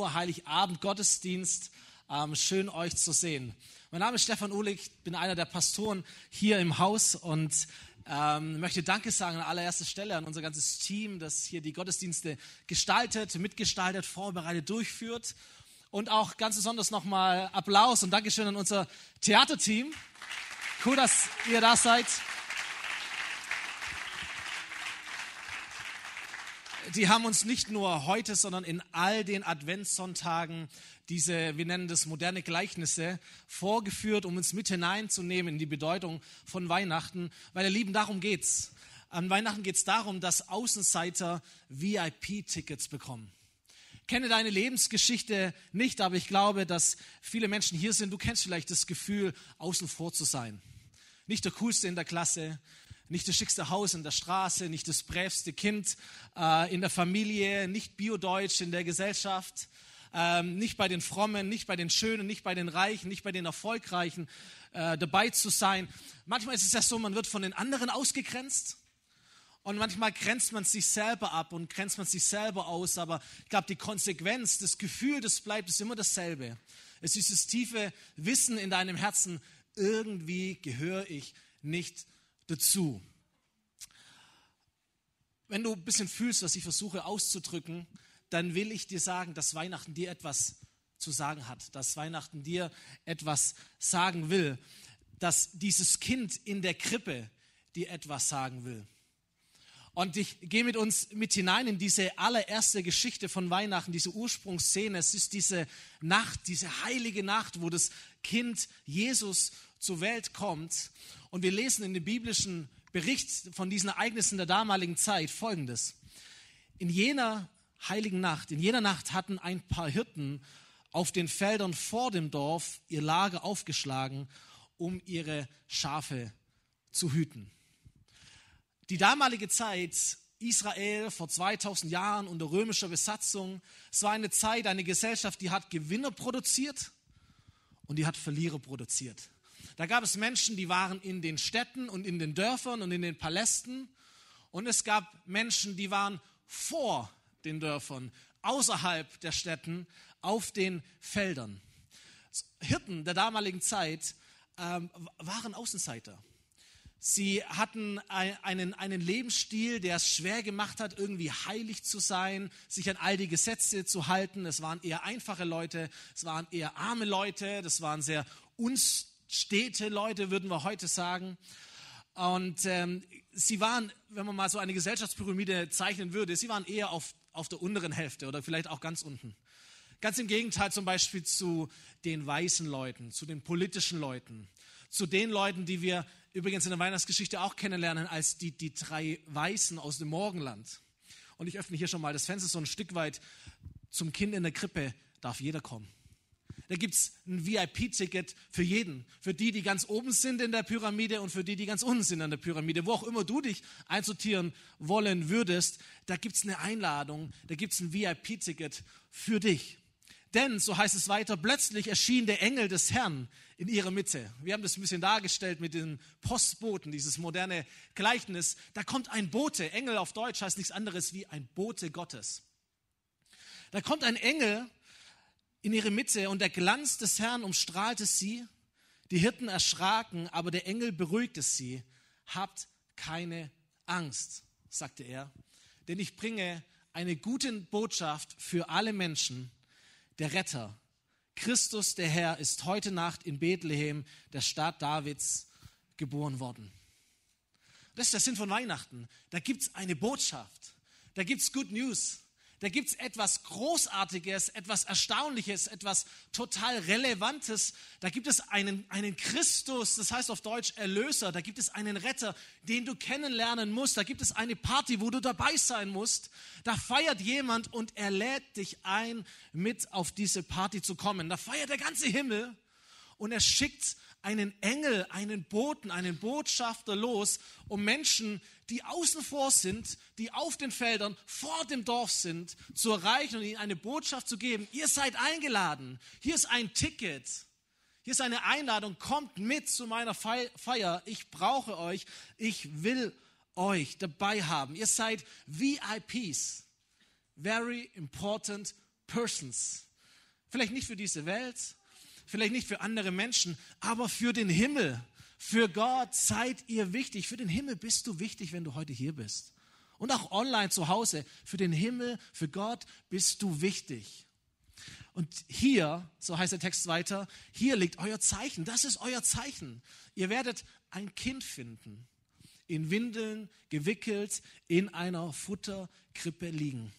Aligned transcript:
Heiligabend 0.00 0.80
Gottesdienst. 0.80 1.72
Ähm, 2.08 2.36
schön 2.36 2.68
euch 2.68 2.96
zu 2.96 3.10
sehen. 3.10 3.52
Mein 3.90 3.98
Name 3.98 4.14
ist 4.14 4.22
Stefan 4.22 4.52
Uhlig, 4.52 4.92
bin 5.02 5.16
einer 5.16 5.34
der 5.34 5.44
Pastoren 5.44 6.04
hier 6.30 6.60
im 6.60 6.78
Haus 6.78 7.16
und 7.16 7.66
ähm, 8.06 8.60
möchte 8.60 8.84
Danke 8.84 9.10
sagen 9.10 9.38
an 9.38 9.42
allererster 9.42 9.84
Stelle 9.84 10.16
an 10.16 10.24
unser 10.24 10.40
ganzes 10.40 10.78
Team, 10.78 11.18
das 11.18 11.42
hier 11.44 11.60
die 11.60 11.72
Gottesdienste 11.72 12.38
gestaltet, 12.68 13.34
mitgestaltet, 13.40 14.06
vorbereitet, 14.06 14.70
durchführt. 14.70 15.34
Und 15.90 16.10
auch 16.10 16.36
ganz 16.36 16.54
besonders 16.54 16.92
nochmal 16.92 17.50
Applaus 17.52 18.04
und 18.04 18.10
Dankeschön 18.10 18.46
an 18.46 18.54
unser 18.54 18.86
Theaterteam. 19.20 19.92
Cool, 20.84 20.94
dass 20.94 21.24
ihr 21.50 21.60
da 21.60 21.74
seid. 21.74 22.06
Die 26.94 27.08
haben 27.08 27.24
uns 27.24 27.44
nicht 27.44 27.70
nur 27.70 28.06
heute, 28.06 28.36
sondern 28.36 28.64
in 28.64 28.82
all 28.92 29.24
den 29.24 29.42
Adventssonntagen 29.44 30.68
diese, 31.08 31.56
wir 31.56 31.64
nennen 31.64 31.88
das 31.88 32.06
moderne 32.06 32.42
Gleichnisse, 32.42 33.18
vorgeführt, 33.46 34.26
um 34.26 34.36
uns 34.36 34.52
mit 34.52 34.68
hineinzunehmen 34.68 35.54
in 35.54 35.58
die 35.58 35.66
Bedeutung 35.66 36.20
von 36.44 36.68
Weihnachten. 36.68 37.30
Weil 37.52 37.64
ihr 37.64 37.70
Lieben, 37.70 37.92
darum 37.92 38.20
geht's. 38.20 38.72
An 39.08 39.30
Weihnachten 39.30 39.62
geht 39.62 39.76
es 39.76 39.84
darum, 39.84 40.20
dass 40.20 40.48
Außenseiter 40.48 41.42
VIP-Tickets 41.70 42.88
bekommen. 42.88 43.32
Kenne 44.06 44.28
deine 44.28 44.50
Lebensgeschichte 44.50 45.54
nicht, 45.72 46.00
aber 46.00 46.16
ich 46.16 46.28
glaube, 46.28 46.66
dass 46.66 46.96
viele 47.20 47.48
Menschen 47.48 47.78
hier 47.78 47.92
sind. 47.92 48.10
Du 48.10 48.18
kennst 48.18 48.42
vielleicht 48.42 48.70
das 48.70 48.86
Gefühl, 48.86 49.34
außen 49.58 49.88
vor 49.88 50.12
zu 50.12 50.24
sein. 50.24 50.60
Nicht 51.26 51.44
der 51.44 51.52
Coolste 51.52 51.88
in 51.88 51.94
der 51.94 52.04
Klasse, 52.04 52.58
nicht 53.08 53.26
das 53.28 53.36
schickste 53.36 53.70
Haus 53.70 53.94
in 53.94 54.02
der 54.02 54.10
Straße, 54.10 54.68
nicht 54.68 54.88
das 54.88 55.02
brävste 55.02 55.52
Kind 55.52 55.96
äh, 56.36 56.72
in 56.72 56.80
der 56.80 56.90
Familie, 56.90 57.68
nicht 57.68 57.96
biodeutsch 57.96 58.60
in 58.60 58.70
der 58.70 58.84
Gesellschaft, 58.84 59.68
ähm, 60.14 60.56
nicht 60.56 60.76
bei 60.76 60.88
den 60.88 61.00
Frommen, 61.00 61.48
nicht 61.48 61.66
bei 61.66 61.76
den 61.76 61.90
Schönen, 61.90 62.26
nicht 62.26 62.42
bei 62.42 62.54
den 62.54 62.68
Reichen, 62.68 63.08
nicht 63.08 63.22
bei 63.22 63.32
den 63.32 63.44
Erfolgreichen 63.44 64.28
äh, 64.72 64.96
dabei 64.98 65.30
zu 65.30 65.50
sein. 65.50 65.88
Manchmal 66.26 66.54
ist 66.54 66.64
es 66.64 66.72
ja 66.72 66.82
so, 66.82 66.98
man 66.98 67.14
wird 67.14 67.26
von 67.26 67.42
den 67.42 67.52
anderen 67.52 67.90
ausgegrenzt. 67.90 68.78
Und 69.62 69.76
manchmal 69.76 70.12
grenzt 70.12 70.52
man 70.52 70.64
sich 70.64 70.86
selber 70.86 71.32
ab 71.32 71.52
und 71.52 71.68
grenzt 71.68 71.98
man 71.98 72.06
sich 72.06 72.24
selber 72.24 72.68
aus, 72.68 72.96
aber 72.96 73.20
ich 73.42 73.50
glaube, 73.50 73.66
die 73.66 73.76
Konsequenz, 73.76 74.56
das 74.56 74.78
Gefühl, 74.78 75.20
das 75.20 75.42
bleibt, 75.42 75.68
ist 75.68 75.80
immer 75.80 75.94
dasselbe. 75.94 76.56
Es 77.02 77.16
ist 77.16 77.30
das 77.30 77.46
tiefe 77.46 77.92
Wissen 78.16 78.56
in 78.56 78.70
deinem 78.70 78.96
Herzen, 78.96 79.42
irgendwie 79.74 80.58
gehöre 80.62 81.10
ich 81.10 81.34
nicht 81.60 82.06
dazu. 82.48 83.00
Wenn 85.46 85.62
du 85.62 85.72
ein 85.72 85.84
bisschen 85.84 86.08
fühlst, 86.08 86.42
was 86.42 86.56
ich 86.56 86.62
versuche 86.62 87.04
auszudrücken, 87.04 87.86
dann 88.30 88.54
will 88.54 88.72
ich 88.72 88.86
dir 88.86 89.00
sagen, 89.00 89.34
dass 89.34 89.54
Weihnachten 89.54 89.94
dir 89.94 90.10
etwas 90.10 90.56
zu 90.98 91.12
sagen 91.12 91.48
hat, 91.48 91.74
dass 91.74 91.96
Weihnachten 91.96 92.42
dir 92.42 92.70
etwas 93.04 93.54
sagen 93.78 94.28
will, 94.28 94.58
dass 95.18 95.52
dieses 95.52 96.00
Kind 96.00 96.36
in 96.44 96.60
der 96.60 96.74
Krippe 96.74 97.30
dir 97.74 97.90
etwas 97.90 98.28
sagen 98.28 98.64
will. 98.64 98.86
Und 99.94 100.16
ich 100.16 100.36
gehe 100.42 100.62
mit 100.62 100.76
uns 100.76 101.10
mit 101.10 101.32
hinein 101.32 101.66
in 101.66 101.78
diese 101.78 102.16
allererste 102.18 102.84
Geschichte 102.84 103.28
von 103.28 103.50
Weihnachten, 103.50 103.90
diese 103.90 104.10
Ursprungsszene. 104.10 104.98
Es 104.98 105.12
ist 105.12 105.32
diese 105.32 105.66
Nacht, 106.00 106.46
diese 106.46 106.84
heilige 106.84 107.24
Nacht, 107.24 107.60
wo 107.60 107.68
das 107.68 107.90
Kind 108.22 108.68
Jesus 108.84 109.50
zur 109.78 110.00
Welt 110.00 110.32
kommt. 110.32 110.90
Und 111.30 111.42
wir 111.42 111.52
lesen 111.52 111.84
in 111.84 111.94
dem 111.94 112.04
biblischen 112.04 112.68
Bericht 112.92 113.54
von 113.54 113.70
diesen 113.70 113.88
Ereignissen 113.88 114.38
der 114.38 114.46
damaligen 114.46 114.96
Zeit 114.96 115.30
folgendes. 115.30 115.94
In 116.78 116.90
jener 116.90 117.48
heiligen 117.88 118.20
Nacht, 118.20 118.50
in 118.50 118.58
jener 118.58 118.80
Nacht 118.80 119.12
hatten 119.12 119.38
ein 119.38 119.60
paar 119.60 119.90
Hirten 119.90 120.42
auf 120.90 121.12
den 121.12 121.28
Feldern 121.28 121.74
vor 121.74 122.10
dem 122.10 122.30
Dorf 122.30 122.80
ihr 122.88 123.02
Lager 123.02 123.44
aufgeschlagen, 123.44 124.28
um 124.78 125.00
ihre 125.04 125.48
Schafe 125.66 126.32
zu 126.90 127.12
hüten. 127.12 127.50
Die 128.88 128.96
damalige 128.96 129.48
Zeit 129.48 130.18
Israel 130.38 131.10
vor 131.10 131.28
2000 131.28 131.90
Jahren 131.90 132.26
unter 132.26 132.50
römischer 132.50 132.88
Besatzung, 132.88 133.60
es 133.92 134.02
war 134.02 134.12
eine 134.12 134.30
Zeit, 134.30 134.66
eine 134.66 134.84
Gesellschaft, 134.84 135.40
die 135.40 135.50
hat 135.50 135.70
Gewinner 135.70 136.10
produziert 136.10 136.92
und 137.86 137.96
die 137.96 138.06
hat 138.06 138.16
Verlierer 138.16 138.58
produziert. 138.58 139.30
Da 139.76 139.86
gab 139.86 140.04
es 140.04 140.16
Menschen, 140.16 140.56
die 140.56 140.68
waren 140.68 141.00
in 141.00 141.22
den 141.22 141.38
Städten 141.38 141.88
und 141.88 142.06
in 142.06 142.18
den 142.18 142.34
Dörfern 142.34 142.82
und 142.82 142.92
in 142.92 143.02
den 143.02 143.16
Palästen. 143.16 143.88
Und 144.50 144.66
es 144.66 144.84
gab 144.84 145.04
Menschen, 145.26 145.76
die 145.76 145.90
waren 145.90 146.20
vor 146.46 147.12
den 147.44 147.60
Dörfern, 147.60 148.12
außerhalb 148.42 149.20
der 149.20 149.32
Städten, 149.32 149.86
auf 150.20 150.50
den 150.52 150.82
Feldern. 151.00 151.60
Hirten 152.60 153.04
der 153.04 153.14
damaligen 153.14 153.60
Zeit 153.60 154.14
ähm, 154.58 154.90
waren 155.18 155.54
Außenseiter. 155.54 156.18
Sie 157.00 157.44
hatten 157.44 158.00
einen, 158.08 158.74
einen 158.74 159.00
Lebensstil, 159.00 159.78
der 159.78 159.96
es 159.96 160.08
schwer 160.08 160.42
gemacht 160.42 160.80
hat, 160.80 160.98
irgendwie 160.98 161.30
heilig 161.30 161.84
zu 161.84 162.00
sein, 162.00 162.50
sich 162.66 162.90
an 162.90 162.96
all 162.96 163.16
die 163.16 163.28
Gesetze 163.28 163.84
zu 163.84 164.08
halten. 164.08 164.44
Es 164.46 164.62
waren 164.62 164.80
eher 164.82 165.04
einfache 165.04 165.44
Leute, 165.44 165.90
es 166.14 166.24
waren 166.24 166.48
eher 166.50 166.76
arme 166.76 167.04
Leute, 167.04 167.62
das 167.62 167.80
waren 167.80 168.02
sehr 168.02 168.26
uns 168.56 169.12
Städte-Leute, 169.28 170.30
würden 170.30 170.50
wir 170.50 170.64
heute 170.64 170.88
sagen. 170.88 171.38
Und 172.14 172.64
ähm, 172.64 173.04
sie 173.30 173.60
waren, 173.60 173.92
wenn 174.08 174.26
man 174.26 174.34
mal 174.34 174.48
so 174.48 174.58
eine 174.58 174.74
Gesellschaftspyramide 174.74 175.70
zeichnen 175.70 176.12
würde, 176.12 176.34
sie 176.34 176.48
waren 176.48 176.64
eher 176.64 176.90
auf, 176.90 177.14
auf 177.32 177.48
der 177.48 177.62
unteren 177.62 177.92
Hälfte 177.92 178.26
oder 178.26 178.42
vielleicht 178.42 178.68
auch 178.68 178.80
ganz 178.80 179.02
unten. 179.02 179.36
Ganz 180.00 180.18
im 180.18 180.26
Gegenteil 180.26 180.72
zum 180.72 180.84
Beispiel 180.84 181.22
zu 181.22 181.68
den 182.04 182.26
weißen 182.26 182.66
Leuten, 182.66 183.12
zu 183.12 183.26
den 183.26 183.42
politischen 183.42 184.00
Leuten, 184.00 184.48
zu 184.90 185.06
den 185.06 185.30
Leuten, 185.30 185.66
die 185.66 185.82
wir 185.82 186.06
übrigens 186.32 186.64
in 186.66 186.70
der 186.70 186.78
Weihnachtsgeschichte 186.78 187.40
auch 187.40 187.56
kennenlernen 187.56 188.06
als 188.06 188.38
die, 188.38 188.52
die 188.52 188.72
drei 188.72 189.20
Weißen 189.26 189.78
aus 189.78 189.98
dem 189.98 190.08
Morgenland. 190.08 190.80
Und 191.36 191.46
ich 191.46 191.58
öffne 191.58 191.76
hier 191.76 191.88
schon 191.88 192.00
mal 192.00 192.12
das 192.12 192.26
Fenster 192.26 192.48
so 192.48 192.58
ein 192.58 192.66
Stück 192.66 192.94
weit. 192.94 193.20
Zum 193.90 194.12
Kind 194.12 194.34
in 194.34 194.42
der 194.42 194.52
Krippe 194.52 194.94
darf 195.20 195.40
jeder 195.40 195.60
kommen. 195.60 195.88
Da 196.68 196.76
gibt 196.76 196.94
es 196.94 197.12
ein 197.26 197.46
VIP-Ticket 197.46 198.34
für 198.50 198.62
jeden. 198.62 199.06
Für 199.20 199.32
die, 199.32 199.52
die 199.52 199.62
ganz 199.62 199.88
oben 199.88 200.12
sind 200.12 200.42
in 200.42 200.52
der 200.52 200.62
Pyramide 200.62 201.22
und 201.22 201.30
für 201.30 201.42
die, 201.42 201.56
die 201.56 201.64
ganz 201.64 201.82
unten 201.82 202.02
sind 202.02 202.20
an 202.20 202.30
der 202.30 202.36
Pyramide. 202.36 202.84
Wo 202.84 202.92
auch 202.92 203.04
immer 203.04 203.24
du 203.24 203.40
dich 203.40 203.62
einsortieren 203.86 204.52
wollen 204.78 205.30
würdest, 205.30 205.80
da 206.04 206.16
gibt 206.16 206.36
es 206.36 206.42
eine 206.42 206.58
Einladung, 206.58 207.32
da 207.46 207.54
gibt 207.54 207.72
es 207.72 207.80
ein 207.80 207.94
VIP-Ticket 207.94 208.84
für 209.10 209.40
dich. 209.40 209.78
Denn, 210.34 210.58
so 210.58 210.76
heißt 210.76 210.94
es 210.94 211.08
weiter, 211.08 211.38
plötzlich 211.38 211.88
erschien 211.88 212.26
der 212.26 212.42
Engel 212.42 212.68
des 212.68 212.90
Herrn 212.90 213.28
in 213.56 213.68
ihrer 213.68 213.90
Mitte. 213.90 214.30
Wir 214.42 214.52
haben 214.52 214.62
das 214.62 214.76
ein 214.76 214.82
bisschen 214.82 215.00
dargestellt 215.00 215.60
mit 215.60 215.72
den 215.72 215.98
Postboten, 216.20 216.92
dieses 216.92 217.16
moderne 217.16 217.64
Gleichnis. 217.94 218.56
Da 218.74 218.84
kommt 218.84 219.10
ein 219.10 219.30
Bote. 219.30 219.72
Engel 219.72 219.96
auf 219.96 220.12
Deutsch 220.12 220.42
heißt 220.42 220.58
nichts 220.58 220.70
anderes 220.70 221.14
wie 221.14 221.24
ein 221.26 221.48
Bote 221.54 221.90
Gottes. 221.90 222.42
Da 223.70 223.80
kommt 223.80 224.04
ein 224.04 224.16
Engel 224.16 224.68
in 225.62 225.72
ihre 225.72 225.90
Mitte 225.90 226.30
und 226.30 226.40
der 226.40 226.50
Glanz 226.50 226.98
des 226.98 227.18
Herrn 227.18 227.42
umstrahlte 227.42 228.06
sie. 228.06 228.44
Die 229.10 229.18
Hirten 229.18 229.48
erschraken, 229.48 230.28
aber 230.28 230.50
der 230.50 230.66
Engel 230.66 230.92
beruhigte 230.92 231.42
sie. 231.42 231.82
Habt 232.26 232.68
keine 232.96 233.50
Angst, 233.86 234.44
sagte 234.68 235.02
er, 235.02 235.32
denn 235.86 235.98
ich 235.98 236.16
bringe 236.16 236.62
eine 236.92 237.16
gute 237.16 237.52
Botschaft 237.52 238.34
für 238.38 238.68
alle 238.68 238.92
Menschen. 238.92 239.50
Der 240.18 240.32
Retter, 240.32 240.78
Christus 241.36 241.94
der 241.94 242.08
Herr, 242.08 242.38
ist 242.38 242.64
heute 242.64 242.90
Nacht 242.90 243.22
in 243.22 243.38
Bethlehem, 243.38 244.04
der 244.32 244.40
Stadt 244.40 244.82
Davids, 244.82 245.48
geboren 245.96 246.40
worden. 246.40 246.72
Das 247.94 248.06
ist 248.06 248.12
der 248.14 248.20
Sinn 248.20 248.36
von 248.36 248.50
Weihnachten. 248.50 249.08
Da 249.30 249.40
gibt 249.40 249.62
es 249.62 249.74
eine 249.74 249.96
Botschaft. 249.96 250.74
Da 251.14 251.24
gibt 251.24 251.42
es 251.42 251.52
Good 251.52 251.72
News. 251.72 252.20
Da 252.60 252.68
gibt 252.68 252.88
es 252.88 252.94
etwas 252.96 253.44
Großartiges, 253.44 254.48
etwas 254.48 254.84
Erstaunliches, 254.84 255.68
etwas 255.68 256.06
total 256.32 256.78
Relevantes. 256.78 257.72
Da 258.00 258.10
gibt 258.10 258.26
es 258.26 258.40
einen, 258.40 258.84
einen 258.88 259.16
Christus, 259.16 259.94
das 259.94 260.10
heißt 260.10 260.30
auf 260.30 260.40
Deutsch 260.40 260.72
Erlöser. 260.74 261.30
Da 261.30 261.40
gibt 261.40 261.58
es 261.58 261.70
einen 261.70 261.96
Retter, 261.96 262.34
den 262.62 262.84
du 262.84 262.96
kennenlernen 262.96 263.70
musst. 263.70 263.96
Da 263.96 264.02
gibt 264.02 264.22
es 264.22 264.32
eine 264.32 264.56
Party, 264.56 265.00
wo 265.00 265.10
du 265.10 265.20
dabei 265.20 265.56
sein 265.56 265.88
musst. 265.88 266.30
Da 266.64 266.76
feiert 266.76 267.20
jemand 267.20 267.72
und 267.72 267.96
er 267.96 268.10
lädt 268.10 268.56
dich 268.56 268.84
ein, 268.84 269.24
mit 269.52 269.92
auf 269.92 270.10
diese 270.10 270.42
Party 270.42 270.82
zu 270.82 270.96
kommen. 270.96 271.28
Da 271.28 271.36
feiert 271.36 271.70
der 271.70 271.78
ganze 271.78 272.08
Himmel 272.08 272.56
und 273.18 273.30
er 273.30 273.40
schickt 273.40 273.96
einen 274.22 274.60
Engel, 274.62 275.06
einen 275.10 275.44
Boten, 275.44 275.90
einen 275.90 276.18
Botschafter 276.18 276.96
los, 276.96 277.38
um 277.68 277.84
Menschen, 277.84 278.40
die 278.70 278.84
außen 278.84 279.22
vor 279.22 279.50
sind, 279.50 279.98
die 280.18 280.32
auf 280.32 280.56
den 280.56 280.70
Feldern 280.70 281.16
vor 281.26 281.64
dem 281.66 281.84
Dorf 281.84 282.10
sind, 282.10 282.56
zu 282.74 282.92
erreichen 282.92 283.36
und 283.36 283.42
ihnen 283.44 283.56
eine 283.56 283.76
Botschaft 283.76 284.28
zu 284.28 284.36
geben. 284.36 284.68
Ihr 284.72 284.88
seid 284.88 285.16
eingeladen. 285.16 285.98
Hier 286.20 286.34
ist 286.34 286.46
ein 286.46 286.72
Ticket. 286.74 287.26
Hier 288.02 288.12
ist 288.12 288.20
eine 288.20 288.44
Einladung. 288.44 288.98
Kommt 288.98 289.38
mit 289.38 289.68
zu 289.68 289.86
meiner 289.86 290.14
Feier. 290.14 291.02
Ich 291.04 291.30
brauche 291.30 291.78
euch. 291.78 292.04
Ich 292.36 292.82
will 292.82 293.12
euch 293.54 293.98
dabei 293.98 294.42
haben. 294.42 294.74
Ihr 294.74 294.86
seid 294.86 295.24
VIPs. 295.46 296.64
Very 297.36 297.90
important 297.94 298.74
persons. 299.06 299.86
Vielleicht 300.50 300.72
nicht 300.72 300.86
für 300.86 300.96
diese 300.96 301.26
Welt, 301.26 301.56
vielleicht 302.28 302.52
nicht 302.52 302.68
für 302.68 302.80
andere 302.80 303.10
Menschen, 303.10 303.58
aber 303.80 304.08
für 304.08 304.32
den 304.32 304.48
Himmel. 304.48 305.02
Für 305.38 305.68
Gott 305.68 306.14
seid 306.14 306.64
ihr 306.68 306.92
wichtig. 306.92 307.26
Für 307.28 307.36
den 307.36 307.48
Himmel 307.48 307.76
bist 307.76 308.06
du 308.06 308.20
wichtig, 308.20 308.52
wenn 308.52 308.64
du 308.64 308.74
heute 308.74 308.92
hier 308.92 309.14
bist. 309.14 309.54
Und 309.96 310.12
auch 310.12 310.30
online 310.30 310.68
zu 310.68 310.88
Hause. 310.88 311.24
Für 311.44 311.56
den 311.56 311.72
Himmel, 311.72 312.18
für 312.32 312.48
Gott 312.48 312.86
bist 313.08 313.42
du 313.42 313.60
wichtig. 313.60 314.26
Und 315.14 315.44
hier, 315.48 316.08
so 316.20 316.38
heißt 316.38 316.52
der 316.52 316.60
Text 316.60 316.86
weiter, 316.86 317.26
hier 317.50 317.76
liegt 317.76 317.98
euer 317.98 318.20
Zeichen. 318.20 318.64
Das 318.64 318.84
ist 318.84 319.00
euer 319.00 319.22
Zeichen. 319.22 319.82
Ihr 320.14 320.28
werdet 320.28 320.64
ein 320.90 321.14
Kind 321.14 321.42
finden, 321.42 322.06
in 322.66 322.90
Windeln 322.90 323.48
gewickelt, 323.70 324.42
in 324.68 324.88
einer 324.90 325.32
Futterkrippe 325.32 326.50
liegen. 326.50 326.92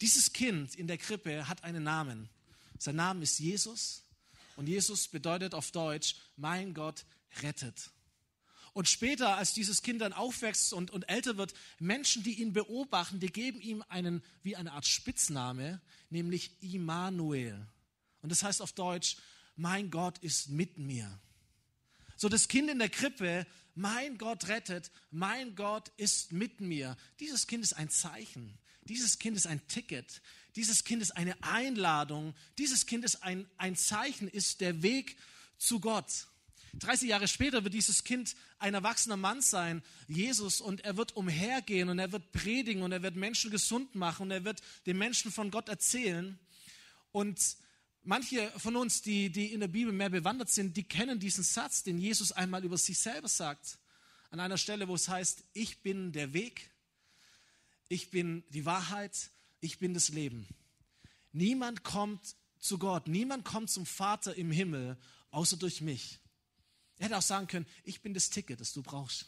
Dieses 0.00 0.32
Kind 0.32 0.74
in 0.74 0.86
der 0.86 0.98
Krippe 0.98 1.48
hat 1.48 1.64
einen 1.64 1.84
Namen. 1.84 2.28
Sein 2.78 2.96
Name 2.96 3.22
ist 3.22 3.38
Jesus 3.38 4.02
und 4.58 4.66
Jesus 4.66 5.06
bedeutet 5.06 5.54
auf 5.54 5.70
Deutsch, 5.70 6.16
mein 6.36 6.74
Gott 6.74 7.04
rettet. 7.42 7.92
Und 8.72 8.88
später, 8.88 9.36
als 9.36 9.54
dieses 9.54 9.82
Kind 9.82 10.00
dann 10.00 10.12
aufwächst 10.12 10.72
und, 10.72 10.90
und 10.90 11.08
älter 11.08 11.36
wird, 11.36 11.54
Menschen, 11.78 12.24
die 12.24 12.40
ihn 12.42 12.52
beobachten, 12.52 13.20
die 13.20 13.30
geben 13.30 13.60
ihm 13.60 13.84
einen, 13.88 14.20
wie 14.42 14.56
eine 14.56 14.72
Art 14.72 14.84
Spitzname, 14.84 15.80
nämlich 16.10 16.60
Immanuel. 16.60 17.68
Und 18.20 18.32
das 18.32 18.42
heißt 18.42 18.60
auf 18.60 18.72
Deutsch, 18.72 19.18
mein 19.54 19.92
Gott 19.92 20.18
ist 20.18 20.48
mit 20.48 20.76
mir. 20.76 21.20
So 22.16 22.28
das 22.28 22.48
Kind 22.48 22.68
in 22.68 22.80
der 22.80 22.88
Krippe, 22.88 23.46
mein 23.76 24.18
Gott 24.18 24.48
rettet, 24.48 24.90
mein 25.12 25.54
Gott 25.54 25.92
ist 25.98 26.32
mit 26.32 26.60
mir. 26.60 26.96
Dieses 27.20 27.46
Kind 27.46 27.62
ist 27.62 27.74
ein 27.74 27.90
Zeichen. 27.90 28.58
Dieses 28.88 29.18
Kind 29.18 29.36
ist 29.36 29.46
ein 29.46 29.66
Ticket. 29.68 30.22
Dieses 30.56 30.84
Kind 30.84 31.02
ist 31.02 31.16
eine 31.16 31.40
Einladung. 31.42 32.34
Dieses 32.58 32.86
Kind 32.86 33.04
ist 33.04 33.22
ein, 33.22 33.46
ein 33.56 33.76
Zeichen, 33.76 34.28
ist 34.28 34.60
der 34.60 34.82
Weg 34.82 35.16
zu 35.58 35.80
Gott. 35.80 36.26
30 36.74 37.08
Jahre 37.08 37.28
später 37.28 37.64
wird 37.64 37.74
dieses 37.74 38.04
Kind 38.04 38.34
ein 38.58 38.74
erwachsener 38.74 39.16
Mann 39.16 39.40
sein, 39.40 39.82
Jesus, 40.06 40.60
und 40.60 40.84
er 40.84 40.96
wird 40.96 41.16
umhergehen 41.16 41.88
und 41.88 41.98
er 41.98 42.12
wird 42.12 42.32
predigen 42.32 42.82
und 42.82 42.92
er 42.92 43.02
wird 43.02 43.16
Menschen 43.16 43.50
gesund 43.50 43.94
machen 43.94 44.24
und 44.24 44.30
er 44.30 44.44
wird 44.44 44.60
den 44.86 44.98
Menschen 44.98 45.32
von 45.32 45.50
Gott 45.50 45.68
erzählen. 45.68 46.38
Und 47.12 47.56
manche 48.02 48.50
von 48.58 48.76
uns, 48.76 49.02
die, 49.02 49.30
die 49.30 49.52
in 49.52 49.60
der 49.60 49.68
Bibel 49.68 49.92
mehr 49.92 50.10
bewandert 50.10 50.50
sind, 50.50 50.76
die 50.76 50.84
kennen 50.84 51.18
diesen 51.18 51.44
Satz, 51.44 51.82
den 51.82 51.98
Jesus 51.98 52.32
einmal 52.32 52.64
über 52.64 52.78
sich 52.78 52.98
selber 52.98 53.28
sagt. 53.28 53.78
An 54.30 54.40
einer 54.40 54.58
Stelle, 54.58 54.88
wo 54.88 54.94
es 54.94 55.08
heißt, 55.08 55.44
ich 55.54 55.82
bin 55.82 56.12
der 56.12 56.32
Weg, 56.32 56.70
ich 57.88 58.10
bin 58.10 58.44
die 58.50 58.64
Wahrheit, 58.64 59.30
ich 59.60 59.78
bin 59.78 59.94
das 59.94 60.10
Leben. 60.10 60.46
Niemand 61.32 61.84
kommt 61.84 62.36
zu 62.58 62.78
Gott, 62.78 63.08
niemand 63.08 63.44
kommt 63.44 63.70
zum 63.70 63.86
Vater 63.86 64.34
im 64.34 64.50
Himmel, 64.50 64.96
außer 65.30 65.56
durch 65.56 65.80
mich. 65.80 66.18
Er 66.98 67.06
hätte 67.06 67.18
auch 67.18 67.22
sagen 67.22 67.46
können, 67.46 67.66
ich 67.84 68.02
bin 68.02 68.14
das 68.14 68.30
Ticket, 68.30 68.60
das 68.60 68.72
du 68.72 68.82
brauchst. 68.82 69.26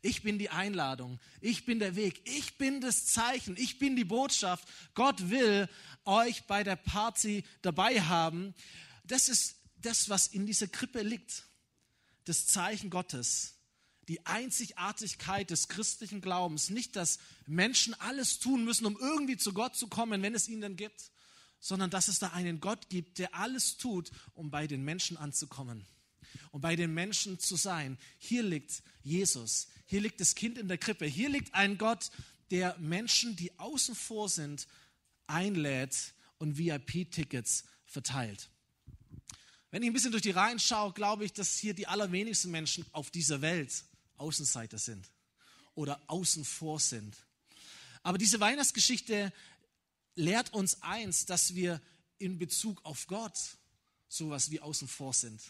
Ich 0.00 0.22
bin 0.22 0.38
die 0.38 0.50
Einladung, 0.50 1.18
ich 1.40 1.66
bin 1.66 1.80
der 1.80 1.96
Weg, 1.96 2.22
ich 2.24 2.56
bin 2.56 2.80
das 2.80 3.06
Zeichen, 3.06 3.56
ich 3.56 3.78
bin 3.78 3.96
die 3.96 4.04
Botschaft. 4.04 4.66
Gott 4.94 5.28
will 5.28 5.68
euch 6.04 6.44
bei 6.44 6.62
der 6.62 6.76
Party 6.76 7.44
dabei 7.62 8.00
haben. 8.00 8.54
Das 9.04 9.28
ist 9.28 9.56
das, 9.76 10.08
was 10.08 10.28
in 10.28 10.46
dieser 10.46 10.68
Krippe 10.68 11.02
liegt. 11.02 11.44
Das 12.24 12.46
Zeichen 12.46 12.90
Gottes 12.90 13.57
die 14.08 14.24
Einzigartigkeit 14.26 15.50
des 15.50 15.68
christlichen 15.68 16.20
Glaubens. 16.20 16.70
Nicht, 16.70 16.96
dass 16.96 17.18
Menschen 17.46 17.94
alles 18.00 18.38
tun 18.38 18.64
müssen, 18.64 18.86
um 18.86 18.96
irgendwie 18.98 19.36
zu 19.36 19.52
Gott 19.52 19.76
zu 19.76 19.86
kommen, 19.86 20.22
wenn 20.22 20.34
es 20.34 20.48
ihn 20.48 20.60
denn 20.60 20.76
gibt, 20.76 21.10
sondern 21.60 21.90
dass 21.90 22.08
es 22.08 22.18
da 22.18 22.28
einen 22.28 22.60
Gott 22.60 22.88
gibt, 22.88 23.18
der 23.18 23.34
alles 23.34 23.76
tut, 23.76 24.10
um 24.34 24.50
bei 24.50 24.66
den 24.66 24.84
Menschen 24.84 25.16
anzukommen 25.16 25.86
um 26.52 26.60
bei 26.60 26.76
den 26.76 26.94
Menschen 26.94 27.38
zu 27.38 27.56
sein. 27.56 27.98
Hier 28.18 28.42
liegt 28.42 28.82
Jesus, 29.02 29.68
hier 29.86 30.00
liegt 30.00 30.20
das 30.20 30.34
Kind 30.34 30.58
in 30.58 30.68
der 30.68 30.78
Krippe, 30.78 31.06
hier 31.06 31.28
liegt 31.28 31.54
ein 31.54 31.78
Gott, 31.78 32.10
der 32.50 32.76
Menschen, 32.78 33.36
die 33.36 33.58
außen 33.58 33.94
vor 33.94 34.28
sind, 34.28 34.66
einlädt 35.26 36.14
und 36.38 36.58
VIP-Tickets 36.58 37.64
verteilt. 37.84 38.48
Wenn 39.70 39.82
ich 39.82 39.90
ein 39.90 39.92
bisschen 39.92 40.12
durch 40.12 40.22
die 40.22 40.30
Reihen 40.30 40.58
schaue, 40.58 40.92
glaube 40.92 41.24
ich, 41.24 41.32
dass 41.32 41.58
hier 41.58 41.74
die 41.74 41.86
allerwenigsten 41.86 42.50
Menschen 42.50 42.86
auf 42.92 43.10
dieser 43.10 43.42
Welt 43.42 43.84
Außenseiter 44.20 44.78
sind 44.78 45.10
oder 45.74 46.00
außen 46.06 46.44
vor 46.44 46.80
sind. 46.80 47.16
Aber 48.02 48.18
diese 48.18 48.40
Weihnachtsgeschichte 48.40 49.32
lehrt 50.14 50.52
uns 50.52 50.82
eins, 50.82 51.26
dass 51.26 51.54
wir 51.54 51.80
in 52.18 52.38
Bezug 52.38 52.84
auf 52.84 53.06
Gott 53.06 53.38
sowas 54.08 54.50
wie 54.50 54.60
außen 54.60 54.88
vor 54.88 55.12
sind. 55.12 55.40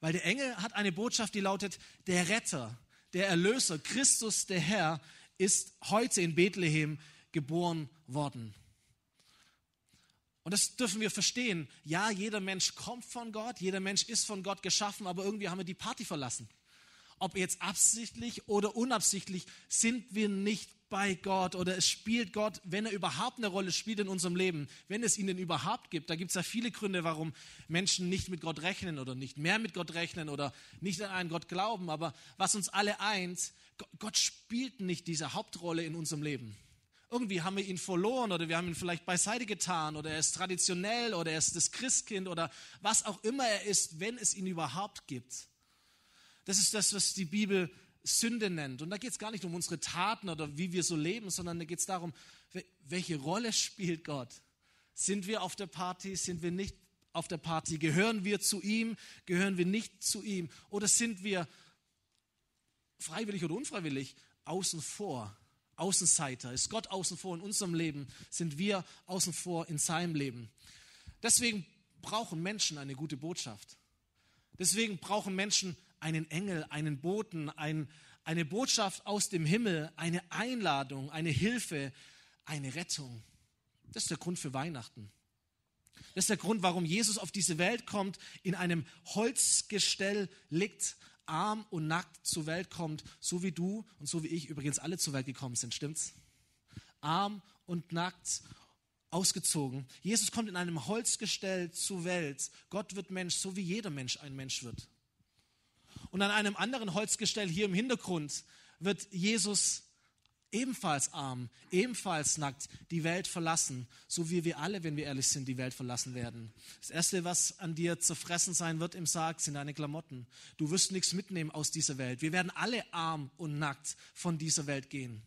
Weil 0.00 0.12
der 0.12 0.24
Engel 0.24 0.56
hat 0.56 0.74
eine 0.74 0.92
Botschaft, 0.92 1.34
die 1.34 1.40
lautet, 1.40 1.78
der 2.06 2.28
Retter, 2.28 2.76
der 3.12 3.28
Erlöser, 3.28 3.78
Christus 3.78 4.46
der 4.46 4.60
Herr, 4.60 5.00
ist 5.38 5.72
heute 5.84 6.20
in 6.22 6.34
Bethlehem 6.34 6.98
geboren 7.32 7.88
worden. 8.06 8.54
Und 10.42 10.52
das 10.52 10.76
dürfen 10.76 11.00
wir 11.00 11.10
verstehen. 11.10 11.68
Ja, 11.84 12.10
jeder 12.10 12.40
Mensch 12.40 12.74
kommt 12.74 13.04
von 13.04 13.32
Gott, 13.32 13.60
jeder 13.60 13.80
Mensch 13.80 14.04
ist 14.04 14.26
von 14.26 14.42
Gott 14.42 14.62
geschaffen, 14.62 15.06
aber 15.06 15.24
irgendwie 15.24 15.48
haben 15.48 15.58
wir 15.58 15.64
die 15.64 15.74
Party 15.74 16.04
verlassen. 16.04 16.48
Ob 17.18 17.36
jetzt 17.36 17.62
absichtlich 17.62 18.48
oder 18.48 18.76
unabsichtlich, 18.76 19.46
sind 19.68 20.04
wir 20.14 20.28
nicht 20.28 20.70
bei 20.88 21.14
Gott 21.14 21.54
oder 21.54 21.76
es 21.76 21.88
spielt 21.88 22.32
Gott, 22.32 22.60
wenn 22.64 22.86
er 22.86 22.92
überhaupt 22.92 23.38
eine 23.38 23.48
Rolle 23.48 23.72
spielt 23.72 24.00
in 24.00 24.08
unserem 24.08 24.36
Leben, 24.36 24.68
wenn 24.88 25.02
es 25.02 25.18
ihn 25.18 25.26
denn 25.26 25.38
überhaupt 25.38 25.90
gibt. 25.90 26.10
Da 26.10 26.16
gibt 26.16 26.30
es 26.30 26.34
ja 26.34 26.42
viele 26.42 26.70
Gründe, 26.70 27.04
warum 27.04 27.32
Menschen 27.68 28.08
nicht 28.08 28.28
mit 28.28 28.40
Gott 28.40 28.62
rechnen 28.62 28.98
oder 28.98 29.14
nicht 29.14 29.36
mehr 29.36 29.58
mit 29.58 29.74
Gott 29.74 29.94
rechnen 29.94 30.28
oder 30.28 30.52
nicht 30.80 31.02
an 31.02 31.10
einen 31.10 31.28
Gott 31.28 31.48
glauben. 31.48 31.90
Aber 31.90 32.14
was 32.36 32.54
uns 32.54 32.68
alle 32.68 33.00
eint, 33.00 33.52
Gott 33.98 34.16
spielt 34.16 34.80
nicht 34.80 35.06
diese 35.06 35.34
Hauptrolle 35.34 35.84
in 35.84 35.94
unserem 35.94 36.22
Leben. 36.22 36.56
Irgendwie 37.10 37.42
haben 37.42 37.56
wir 37.56 37.64
ihn 37.64 37.78
verloren 37.78 38.32
oder 38.32 38.48
wir 38.48 38.56
haben 38.56 38.68
ihn 38.68 38.74
vielleicht 38.74 39.06
beiseite 39.06 39.46
getan 39.46 39.96
oder 39.96 40.10
er 40.10 40.18
ist 40.18 40.34
traditionell 40.34 41.14
oder 41.14 41.30
er 41.30 41.38
ist 41.38 41.54
das 41.54 41.70
Christkind 41.70 42.26
oder 42.26 42.50
was 42.82 43.04
auch 43.06 43.22
immer 43.22 43.46
er 43.46 43.62
ist, 43.64 44.00
wenn 44.00 44.18
es 44.18 44.34
ihn 44.34 44.46
überhaupt 44.46 45.06
gibt. 45.06 45.46
Das 46.46 46.58
ist 46.58 46.72
das, 46.72 46.94
was 46.94 47.12
die 47.12 47.26
Bibel 47.26 47.70
Sünde 48.02 48.48
nennt. 48.50 48.82
Und 48.82 48.90
da 48.90 48.98
geht 48.98 49.10
es 49.10 49.18
gar 49.18 49.32
nicht 49.32 49.44
um 49.44 49.54
unsere 49.54 49.80
Taten 49.80 50.28
oder 50.28 50.56
wie 50.56 50.72
wir 50.72 50.84
so 50.84 50.96
leben, 50.96 51.28
sondern 51.28 51.58
da 51.58 51.64
geht 51.64 51.80
es 51.80 51.86
darum, 51.86 52.14
welche 52.84 53.16
Rolle 53.16 53.52
spielt 53.52 54.04
Gott? 54.04 54.42
Sind 54.94 55.26
wir 55.26 55.42
auf 55.42 55.56
der 55.56 55.66
Party? 55.66 56.14
Sind 56.16 56.42
wir 56.42 56.52
nicht 56.52 56.76
auf 57.12 57.26
der 57.26 57.36
Party? 57.36 57.78
Gehören 57.78 58.24
wir 58.24 58.40
zu 58.40 58.62
ihm? 58.62 58.96
Gehören 59.26 59.58
wir 59.58 59.66
nicht 59.66 60.02
zu 60.02 60.22
ihm? 60.22 60.48
Oder 60.70 60.86
sind 60.86 61.24
wir 61.24 61.48
freiwillig 62.98 63.44
oder 63.44 63.54
unfreiwillig 63.54 64.14
außen 64.44 64.80
vor? 64.80 65.36
Außenseiter? 65.74 66.52
Ist 66.52 66.70
Gott 66.70 66.86
außen 66.86 67.16
vor 67.16 67.34
in 67.34 67.42
unserem 67.42 67.74
Leben? 67.74 68.06
Sind 68.30 68.56
wir 68.56 68.84
außen 69.06 69.32
vor 69.32 69.68
in 69.68 69.78
seinem 69.78 70.14
Leben? 70.14 70.48
Deswegen 71.24 71.66
brauchen 72.02 72.40
Menschen 72.40 72.78
eine 72.78 72.94
gute 72.94 73.16
Botschaft. 73.16 73.76
Deswegen 74.58 74.98
brauchen 74.98 75.34
Menschen 75.34 75.76
einen 76.00 76.30
Engel, 76.30 76.64
einen 76.70 77.00
Boten, 77.00 77.50
ein, 77.50 77.88
eine 78.24 78.44
Botschaft 78.44 79.06
aus 79.06 79.28
dem 79.28 79.46
Himmel, 79.46 79.90
eine 79.96 80.20
Einladung, 80.30 81.10
eine 81.10 81.30
Hilfe, 81.30 81.92
eine 82.44 82.74
Rettung. 82.74 83.22
Das 83.92 84.04
ist 84.04 84.10
der 84.10 84.18
Grund 84.18 84.38
für 84.38 84.52
Weihnachten. 84.52 85.10
Das 86.14 86.24
ist 86.24 86.30
der 86.30 86.36
Grund, 86.36 86.62
warum 86.62 86.84
Jesus 86.84 87.18
auf 87.18 87.30
diese 87.30 87.58
Welt 87.58 87.86
kommt, 87.86 88.18
in 88.42 88.54
einem 88.54 88.84
Holzgestell 89.06 90.28
liegt, 90.50 90.96
arm 91.26 91.66
und 91.70 91.86
nackt 91.86 92.26
zur 92.26 92.46
Welt 92.46 92.70
kommt, 92.70 93.04
so 93.20 93.42
wie 93.42 93.52
du 93.52 93.84
und 93.98 94.08
so 94.08 94.22
wie 94.22 94.28
ich 94.28 94.48
übrigens 94.48 94.78
alle 94.78 94.98
zur 94.98 95.12
Welt 95.12 95.26
gekommen 95.26 95.56
sind, 95.56 95.74
stimmt's? 95.74 96.14
Arm 97.00 97.42
und 97.66 97.92
nackt, 97.92 98.42
ausgezogen. 99.10 99.86
Jesus 100.02 100.30
kommt 100.30 100.48
in 100.48 100.56
einem 100.56 100.86
Holzgestell 100.86 101.70
zur 101.70 102.04
Welt. 102.04 102.50
Gott 102.70 102.96
wird 102.96 103.10
Mensch, 103.10 103.36
so 103.36 103.56
wie 103.56 103.62
jeder 103.62 103.90
Mensch 103.90 104.18
ein 104.18 104.34
Mensch 104.34 104.62
wird. 104.62 104.88
Und 106.16 106.22
an 106.22 106.30
einem 106.30 106.56
anderen 106.56 106.94
Holzgestell 106.94 107.46
hier 107.46 107.66
im 107.66 107.74
Hintergrund 107.74 108.44
wird 108.80 109.06
Jesus 109.12 109.82
ebenfalls 110.50 111.12
arm, 111.12 111.50
ebenfalls 111.70 112.38
nackt 112.38 112.70
die 112.90 113.04
Welt 113.04 113.26
verlassen, 113.28 113.86
so 114.08 114.30
wie 114.30 114.42
wir 114.42 114.58
alle, 114.58 114.82
wenn 114.82 114.96
wir 114.96 115.04
ehrlich 115.04 115.28
sind, 115.28 115.46
die 115.46 115.58
Welt 115.58 115.74
verlassen 115.74 116.14
werden. 116.14 116.54
Das 116.80 116.88
Erste, 116.88 117.24
was 117.24 117.58
an 117.58 117.74
dir 117.74 118.00
zerfressen 118.00 118.54
sein 118.54 118.80
wird 118.80 118.94
im 118.94 119.04
Sarg, 119.04 119.42
sind 119.42 119.56
deine 119.56 119.74
Klamotten. 119.74 120.26
Du 120.56 120.70
wirst 120.70 120.90
nichts 120.90 121.12
mitnehmen 121.12 121.50
aus 121.50 121.70
dieser 121.70 121.98
Welt. 121.98 122.22
Wir 122.22 122.32
werden 122.32 122.50
alle 122.54 122.82
arm 122.94 123.30
und 123.36 123.58
nackt 123.58 123.94
von 124.14 124.38
dieser 124.38 124.66
Welt 124.66 124.88
gehen. 124.88 125.20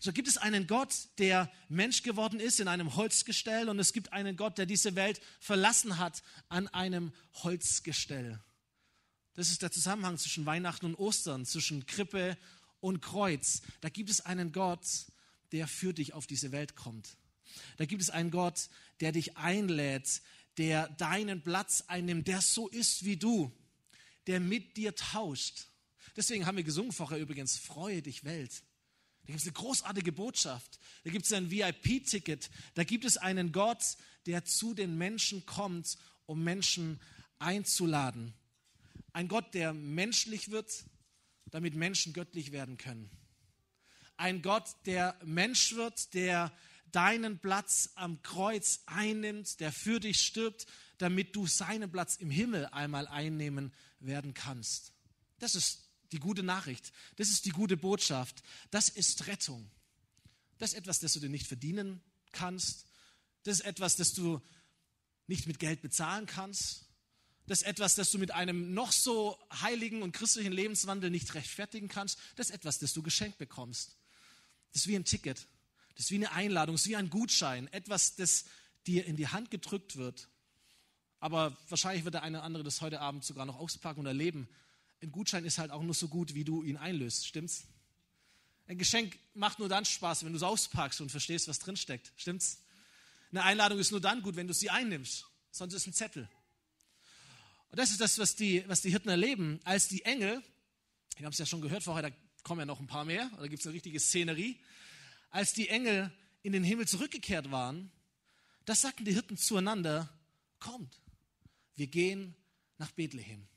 So 0.00 0.12
gibt 0.12 0.26
es 0.26 0.36
einen 0.36 0.66
Gott, 0.66 0.96
der 1.18 1.48
Mensch 1.68 2.02
geworden 2.02 2.40
ist 2.40 2.58
in 2.58 2.66
einem 2.66 2.96
Holzgestell 2.96 3.68
und 3.68 3.78
es 3.78 3.92
gibt 3.92 4.12
einen 4.12 4.36
Gott, 4.36 4.58
der 4.58 4.66
diese 4.66 4.96
Welt 4.96 5.20
verlassen 5.38 5.98
hat 5.98 6.24
an 6.48 6.66
einem 6.66 7.12
Holzgestell. 7.44 8.40
Das 9.34 9.50
ist 9.50 9.62
der 9.62 9.70
Zusammenhang 9.70 10.18
zwischen 10.18 10.44
Weihnachten 10.46 10.86
und 10.86 10.94
Ostern, 10.96 11.46
zwischen 11.46 11.86
Krippe 11.86 12.36
und 12.80 13.00
Kreuz. 13.00 13.62
Da 13.80 13.88
gibt 13.88 14.10
es 14.10 14.20
einen 14.20 14.52
Gott, 14.52 14.86
der 15.52 15.68
für 15.68 15.94
dich 15.94 16.12
auf 16.12 16.26
diese 16.26 16.52
Welt 16.52 16.76
kommt. 16.76 17.16
Da 17.76 17.86
gibt 17.86 18.02
es 18.02 18.10
einen 18.10 18.30
Gott, 18.30 18.68
der 19.00 19.12
dich 19.12 19.36
einlädt, 19.36 20.22
der 20.58 20.88
deinen 20.88 21.42
Platz 21.42 21.84
einnimmt, 21.86 22.28
der 22.28 22.40
so 22.40 22.68
ist 22.68 23.04
wie 23.04 23.16
du, 23.16 23.52
der 24.26 24.40
mit 24.40 24.76
dir 24.76 24.94
tauscht. 24.94 25.66
Deswegen 26.16 26.46
haben 26.46 26.56
wir 26.56 26.64
gesungen 26.64 26.92
vorher 26.92 27.18
übrigens, 27.18 27.56
freue 27.56 28.02
dich 28.02 28.24
Welt. 28.24 28.62
Da 29.22 29.26
gibt 29.28 29.38
es 29.38 29.44
eine 29.44 29.52
großartige 29.52 30.12
Botschaft. 30.12 30.78
Da 31.04 31.10
gibt 31.10 31.24
es 31.24 31.32
ein 31.32 31.50
VIP-Ticket. 31.50 32.50
Da 32.74 32.84
gibt 32.84 33.04
es 33.04 33.16
einen 33.16 33.52
Gott, 33.52 33.96
der 34.26 34.44
zu 34.44 34.74
den 34.74 34.98
Menschen 34.98 35.46
kommt, 35.46 35.96
um 36.26 36.42
Menschen 36.42 37.00
einzuladen. 37.38 38.34
Ein 39.12 39.28
Gott, 39.28 39.54
der 39.54 39.72
menschlich 39.72 40.50
wird, 40.50 40.84
damit 41.50 41.74
Menschen 41.74 42.12
göttlich 42.12 42.52
werden 42.52 42.78
können. 42.78 43.10
Ein 44.16 44.42
Gott, 44.42 44.68
der 44.86 45.18
Mensch 45.24 45.74
wird, 45.74 46.14
der 46.14 46.52
deinen 46.92 47.38
Platz 47.38 47.90
am 47.94 48.22
Kreuz 48.22 48.80
einnimmt, 48.86 49.60
der 49.60 49.72
für 49.72 50.00
dich 50.00 50.20
stirbt, 50.20 50.66
damit 50.98 51.34
du 51.34 51.46
seinen 51.46 51.90
Platz 51.90 52.16
im 52.16 52.30
Himmel 52.30 52.66
einmal 52.66 53.08
einnehmen 53.08 53.72
werden 53.98 54.34
kannst. 54.34 54.92
Das 55.38 55.54
ist 55.54 55.88
die 56.12 56.20
gute 56.20 56.42
Nachricht. 56.42 56.92
Das 57.16 57.28
ist 57.28 57.44
die 57.46 57.50
gute 57.50 57.76
Botschaft. 57.76 58.42
Das 58.70 58.88
ist 58.88 59.26
Rettung. 59.26 59.70
Das 60.58 60.72
ist 60.72 60.78
etwas, 60.78 61.00
das 61.00 61.14
du 61.14 61.20
dir 61.20 61.28
nicht 61.28 61.46
verdienen 61.46 62.00
kannst. 62.30 62.86
Das 63.42 63.58
ist 63.58 63.64
etwas, 63.64 63.96
das 63.96 64.12
du 64.12 64.40
nicht 65.26 65.46
mit 65.46 65.58
Geld 65.58 65.82
bezahlen 65.82 66.26
kannst. 66.26 66.86
Das 67.46 67.62
ist 67.62 67.66
etwas, 67.66 67.94
das 67.96 68.10
du 68.10 68.18
mit 68.18 68.30
einem 68.30 68.72
noch 68.72 68.92
so 68.92 69.38
heiligen 69.60 70.02
und 70.02 70.12
christlichen 70.12 70.52
Lebenswandel 70.52 71.10
nicht 71.10 71.34
rechtfertigen 71.34 71.88
kannst. 71.88 72.18
Das 72.36 72.50
ist 72.50 72.54
etwas, 72.54 72.78
das 72.78 72.92
du 72.92 73.02
geschenkt 73.02 73.38
bekommst. 73.38 73.96
Das 74.72 74.82
ist 74.82 74.88
wie 74.88 74.96
ein 74.96 75.04
Ticket. 75.04 75.46
Das 75.96 76.06
ist 76.06 76.10
wie 76.10 76.16
eine 76.16 76.32
Einladung. 76.32 76.74
Das 76.74 76.82
ist 76.82 76.88
wie 76.88 76.96
ein 76.96 77.10
Gutschein. 77.10 77.70
Etwas, 77.72 78.16
das 78.16 78.44
dir 78.86 79.04
in 79.06 79.16
die 79.16 79.28
Hand 79.28 79.50
gedrückt 79.50 79.96
wird. 79.96 80.28
Aber 81.20 81.56
wahrscheinlich 81.68 82.04
wird 82.04 82.14
der 82.14 82.22
eine 82.22 82.38
oder 82.38 82.44
andere 82.44 82.64
das 82.64 82.80
heute 82.80 83.00
Abend 83.00 83.24
sogar 83.24 83.46
noch 83.46 83.58
auspacken 83.58 84.00
und 84.00 84.06
erleben. 84.06 84.48
Ein 85.02 85.12
Gutschein 85.12 85.44
ist 85.44 85.58
halt 85.58 85.70
auch 85.70 85.82
nur 85.82 85.94
so 85.94 86.08
gut, 86.08 86.34
wie 86.34 86.44
du 86.44 86.62
ihn 86.62 86.76
einlöst. 86.76 87.26
Stimmt's? 87.26 87.64
Ein 88.66 88.78
Geschenk 88.78 89.18
macht 89.34 89.58
nur 89.58 89.68
dann 89.68 89.84
Spaß, 89.84 90.24
wenn 90.24 90.32
du 90.32 90.36
es 90.36 90.42
auspackst 90.42 91.00
und 91.00 91.10
verstehst, 91.10 91.48
was 91.48 91.58
drinsteckt. 91.58 92.12
Stimmt's? 92.16 92.62
Eine 93.30 93.44
Einladung 93.44 93.78
ist 93.78 93.90
nur 93.90 94.00
dann 94.00 94.22
gut, 94.22 94.36
wenn 94.36 94.46
du 94.46 94.54
sie 94.54 94.70
einnimmst. 94.70 95.26
Sonst 95.50 95.74
ist 95.74 95.82
es 95.82 95.86
ein 95.88 95.92
Zettel. 95.92 96.28
Und 97.72 97.78
das 97.78 97.90
ist 97.90 98.02
das, 98.02 98.18
was 98.18 98.36
die, 98.36 98.62
was 98.68 98.82
die 98.82 98.90
Hirten 98.90 99.08
erleben, 99.08 99.58
als 99.64 99.88
die 99.88 100.04
Engel, 100.04 100.42
wir 101.16 101.24
haben 101.24 101.32
es 101.32 101.38
ja 101.38 101.46
schon 101.46 101.62
gehört 101.62 101.82
vorher, 101.82 102.10
da 102.10 102.16
kommen 102.42 102.60
ja 102.60 102.66
noch 102.66 102.80
ein 102.80 102.86
paar 102.86 103.06
mehr, 103.06 103.30
da 103.38 103.46
gibt 103.46 103.60
es 103.60 103.66
eine 103.66 103.74
richtige 103.74 103.98
Szenerie, 103.98 104.60
als 105.30 105.54
die 105.54 105.70
Engel 105.70 106.12
in 106.42 106.52
den 106.52 106.64
Himmel 106.64 106.86
zurückgekehrt 106.86 107.50
waren, 107.50 107.90
das 108.66 108.82
sagten 108.82 109.06
die 109.06 109.14
Hirten 109.14 109.38
zueinander, 109.38 110.10
kommt, 110.58 111.00
wir 111.74 111.86
gehen 111.86 112.36
nach 112.76 112.90
Bethlehem. 112.90 113.48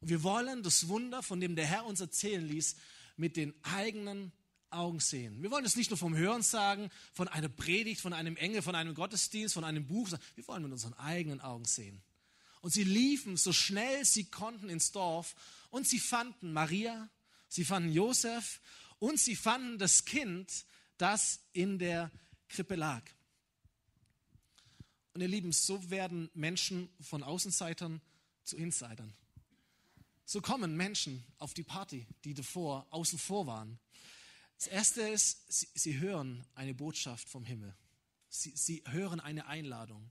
Und 0.00 0.08
wir 0.08 0.22
wollen 0.22 0.62
das 0.62 0.88
Wunder, 0.88 1.22
von 1.22 1.38
dem 1.38 1.56
der 1.56 1.66
Herr 1.66 1.84
uns 1.84 2.00
erzählen 2.00 2.46
ließ, 2.46 2.76
mit 3.18 3.36
den 3.36 3.52
eigenen 3.62 4.32
Augen 4.70 4.98
sehen. 4.98 5.42
Wir 5.42 5.50
wollen 5.50 5.66
es 5.66 5.76
nicht 5.76 5.90
nur 5.90 5.98
vom 5.98 6.16
Hören 6.16 6.40
sagen, 6.40 6.88
von 7.12 7.28
einer 7.28 7.50
Predigt, 7.50 8.00
von 8.00 8.14
einem 8.14 8.36
Engel, 8.36 8.62
von 8.62 8.74
einem 8.74 8.94
Gottesdienst, 8.94 9.52
von 9.52 9.64
einem 9.64 9.86
Buch, 9.86 10.10
wir 10.36 10.48
wollen 10.48 10.62
mit 10.62 10.72
unseren 10.72 10.94
eigenen 10.94 11.42
Augen 11.42 11.66
sehen. 11.66 12.02
Und 12.66 12.72
sie 12.72 12.82
liefen 12.82 13.36
so 13.36 13.52
schnell 13.52 14.04
sie 14.04 14.24
konnten 14.24 14.68
ins 14.68 14.90
Dorf 14.90 15.36
und 15.70 15.86
sie 15.86 16.00
fanden 16.00 16.52
Maria, 16.52 17.08
sie 17.46 17.64
fanden 17.64 17.92
Josef 17.92 18.60
und 18.98 19.20
sie 19.20 19.36
fanden 19.36 19.78
das 19.78 20.04
Kind, 20.04 20.66
das 20.98 21.38
in 21.52 21.78
der 21.78 22.10
Krippe 22.48 22.74
lag. 22.74 23.04
Und 25.14 25.20
ihr 25.20 25.28
Lieben, 25.28 25.52
so 25.52 25.90
werden 25.90 26.28
Menschen 26.34 26.88
von 27.00 27.22
Außenseitern 27.22 28.00
zu 28.42 28.56
Insidern. 28.56 29.14
So 30.24 30.40
kommen 30.40 30.76
Menschen 30.76 31.24
auf 31.38 31.54
die 31.54 31.62
Party, 31.62 32.04
die 32.24 32.34
davor 32.34 32.88
außen 32.90 33.20
vor 33.20 33.46
waren. 33.46 33.78
Das 34.58 34.66
Erste 34.66 35.02
ist, 35.02 35.52
sie, 35.52 35.68
sie 35.72 36.00
hören 36.00 36.44
eine 36.56 36.74
Botschaft 36.74 37.28
vom 37.28 37.44
Himmel. 37.44 37.76
Sie, 38.28 38.50
sie 38.56 38.82
hören 38.88 39.20
eine 39.20 39.46
Einladung. 39.46 40.10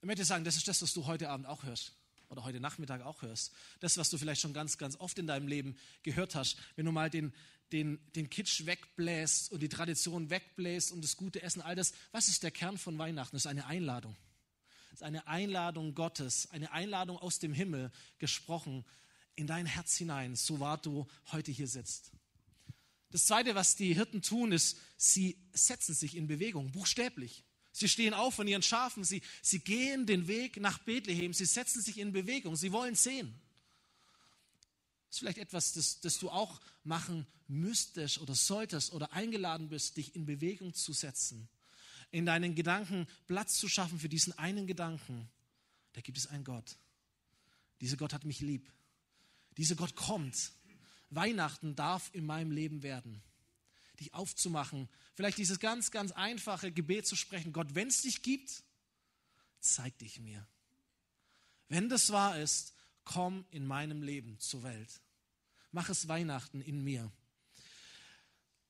Ich 0.00 0.06
möchte 0.06 0.24
sagen, 0.24 0.44
das 0.44 0.56
ist 0.56 0.66
das, 0.66 0.80
was 0.80 0.94
du 0.94 1.06
heute 1.06 1.28
Abend 1.28 1.46
auch 1.46 1.62
hörst 1.62 1.92
oder 2.30 2.44
heute 2.44 2.58
Nachmittag 2.58 3.02
auch 3.02 3.20
hörst. 3.20 3.52
Das, 3.80 3.98
was 3.98 4.08
du 4.08 4.16
vielleicht 4.16 4.40
schon 4.40 4.54
ganz, 4.54 4.78
ganz 4.78 4.96
oft 4.96 5.18
in 5.18 5.26
deinem 5.26 5.46
Leben 5.46 5.76
gehört 6.02 6.34
hast. 6.34 6.56
Wenn 6.76 6.86
du 6.86 6.92
mal 6.92 7.10
den, 7.10 7.34
den, 7.72 8.00
den 8.16 8.30
Kitsch 8.30 8.64
wegbläst 8.64 9.52
und 9.52 9.60
die 9.60 9.68
Tradition 9.68 10.30
wegbläst 10.30 10.92
und 10.92 11.04
das 11.04 11.16
gute 11.16 11.42
Essen, 11.42 11.60
all 11.60 11.76
das. 11.76 11.92
Was 12.12 12.28
ist 12.28 12.42
der 12.42 12.50
Kern 12.50 12.78
von 12.78 12.96
Weihnachten? 12.98 13.36
Das 13.36 13.42
ist 13.42 13.50
eine 13.50 13.66
Einladung. 13.66 14.16
Es 14.86 14.94
ist 14.94 15.02
eine 15.02 15.26
Einladung 15.26 15.94
Gottes, 15.94 16.50
eine 16.50 16.72
Einladung 16.72 17.18
aus 17.18 17.38
dem 17.38 17.52
Himmel 17.52 17.92
gesprochen 18.18 18.86
in 19.34 19.46
dein 19.46 19.66
Herz 19.66 19.96
hinein, 19.96 20.34
so 20.34 20.60
wahr 20.60 20.78
du 20.78 21.06
heute 21.30 21.52
hier 21.52 21.68
sitzt. 21.68 22.10
Das 23.10 23.26
Zweite, 23.26 23.54
was 23.54 23.76
die 23.76 23.94
Hirten 23.94 24.22
tun, 24.22 24.52
ist, 24.52 24.78
sie 24.96 25.36
setzen 25.52 25.94
sich 25.94 26.16
in 26.16 26.26
Bewegung, 26.26 26.72
buchstäblich. 26.72 27.44
Sie 27.72 27.88
stehen 27.88 28.14
auf 28.14 28.34
von 28.34 28.48
ihren 28.48 28.62
Schafen, 28.62 29.04
sie, 29.04 29.22
sie 29.42 29.60
gehen 29.60 30.06
den 30.06 30.26
Weg 30.26 30.60
nach 30.60 30.78
Bethlehem, 30.78 31.32
sie 31.32 31.44
setzen 31.44 31.80
sich 31.80 31.98
in 31.98 32.12
Bewegung, 32.12 32.56
sie 32.56 32.72
wollen 32.72 32.94
sehen. 32.94 33.32
Das 35.08 35.16
ist 35.16 35.18
vielleicht 35.20 35.38
etwas, 35.38 35.72
das, 35.72 36.00
das 36.00 36.18
du 36.18 36.30
auch 36.30 36.60
machen 36.84 37.26
müsstest 37.48 38.18
oder 38.18 38.34
solltest 38.34 38.92
oder 38.92 39.12
eingeladen 39.12 39.68
bist, 39.68 39.96
dich 39.96 40.14
in 40.14 40.26
Bewegung 40.26 40.74
zu 40.74 40.92
setzen 40.92 41.48
in 42.10 42.26
deinen 42.26 42.54
Gedanken 42.54 43.06
Platz 43.26 43.58
zu 43.58 43.68
schaffen 43.68 43.98
für 43.98 44.08
diesen 44.08 44.36
einen 44.38 44.66
Gedanken. 44.66 45.28
Da 45.92 46.00
gibt 46.00 46.18
es 46.18 46.26
einen 46.26 46.44
Gott. 46.44 46.76
Dieser 47.80 47.96
Gott 47.96 48.12
hat 48.12 48.24
mich 48.24 48.40
lieb. 48.40 48.70
Dieser 49.56 49.76
Gott 49.76 49.94
kommt. 49.94 50.52
Weihnachten 51.10 51.74
darf 51.74 52.10
in 52.12 52.24
meinem 52.24 52.52
Leben 52.52 52.82
werden. 52.82 53.22
Dich 54.00 54.14
aufzumachen, 54.14 54.88
vielleicht 55.14 55.38
dieses 55.38 55.60
ganz, 55.60 55.90
ganz 55.90 56.12
einfache 56.12 56.72
Gebet 56.72 57.06
zu 57.06 57.16
sprechen. 57.16 57.52
Gott, 57.52 57.74
wenn 57.74 57.88
es 57.88 58.02
dich 58.02 58.22
gibt, 58.22 58.62
zeig 59.60 59.96
dich 59.98 60.18
mir. 60.20 60.46
Wenn 61.68 61.88
das 61.88 62.10
wahr 62.10 62.38
ist, 62.38 62.74
komm 63.04 63.44
in 63.50 63.66
meinem 63.66 64.02
Leben 64.02 64.38
zur 64.40 64.62
Welt. 64.62 65.00
Mach 65.70 65.88
es 65.88 66.08
Weihnachten 66.08 66.60
in 66.60 66.82
mir. 66.82 67.12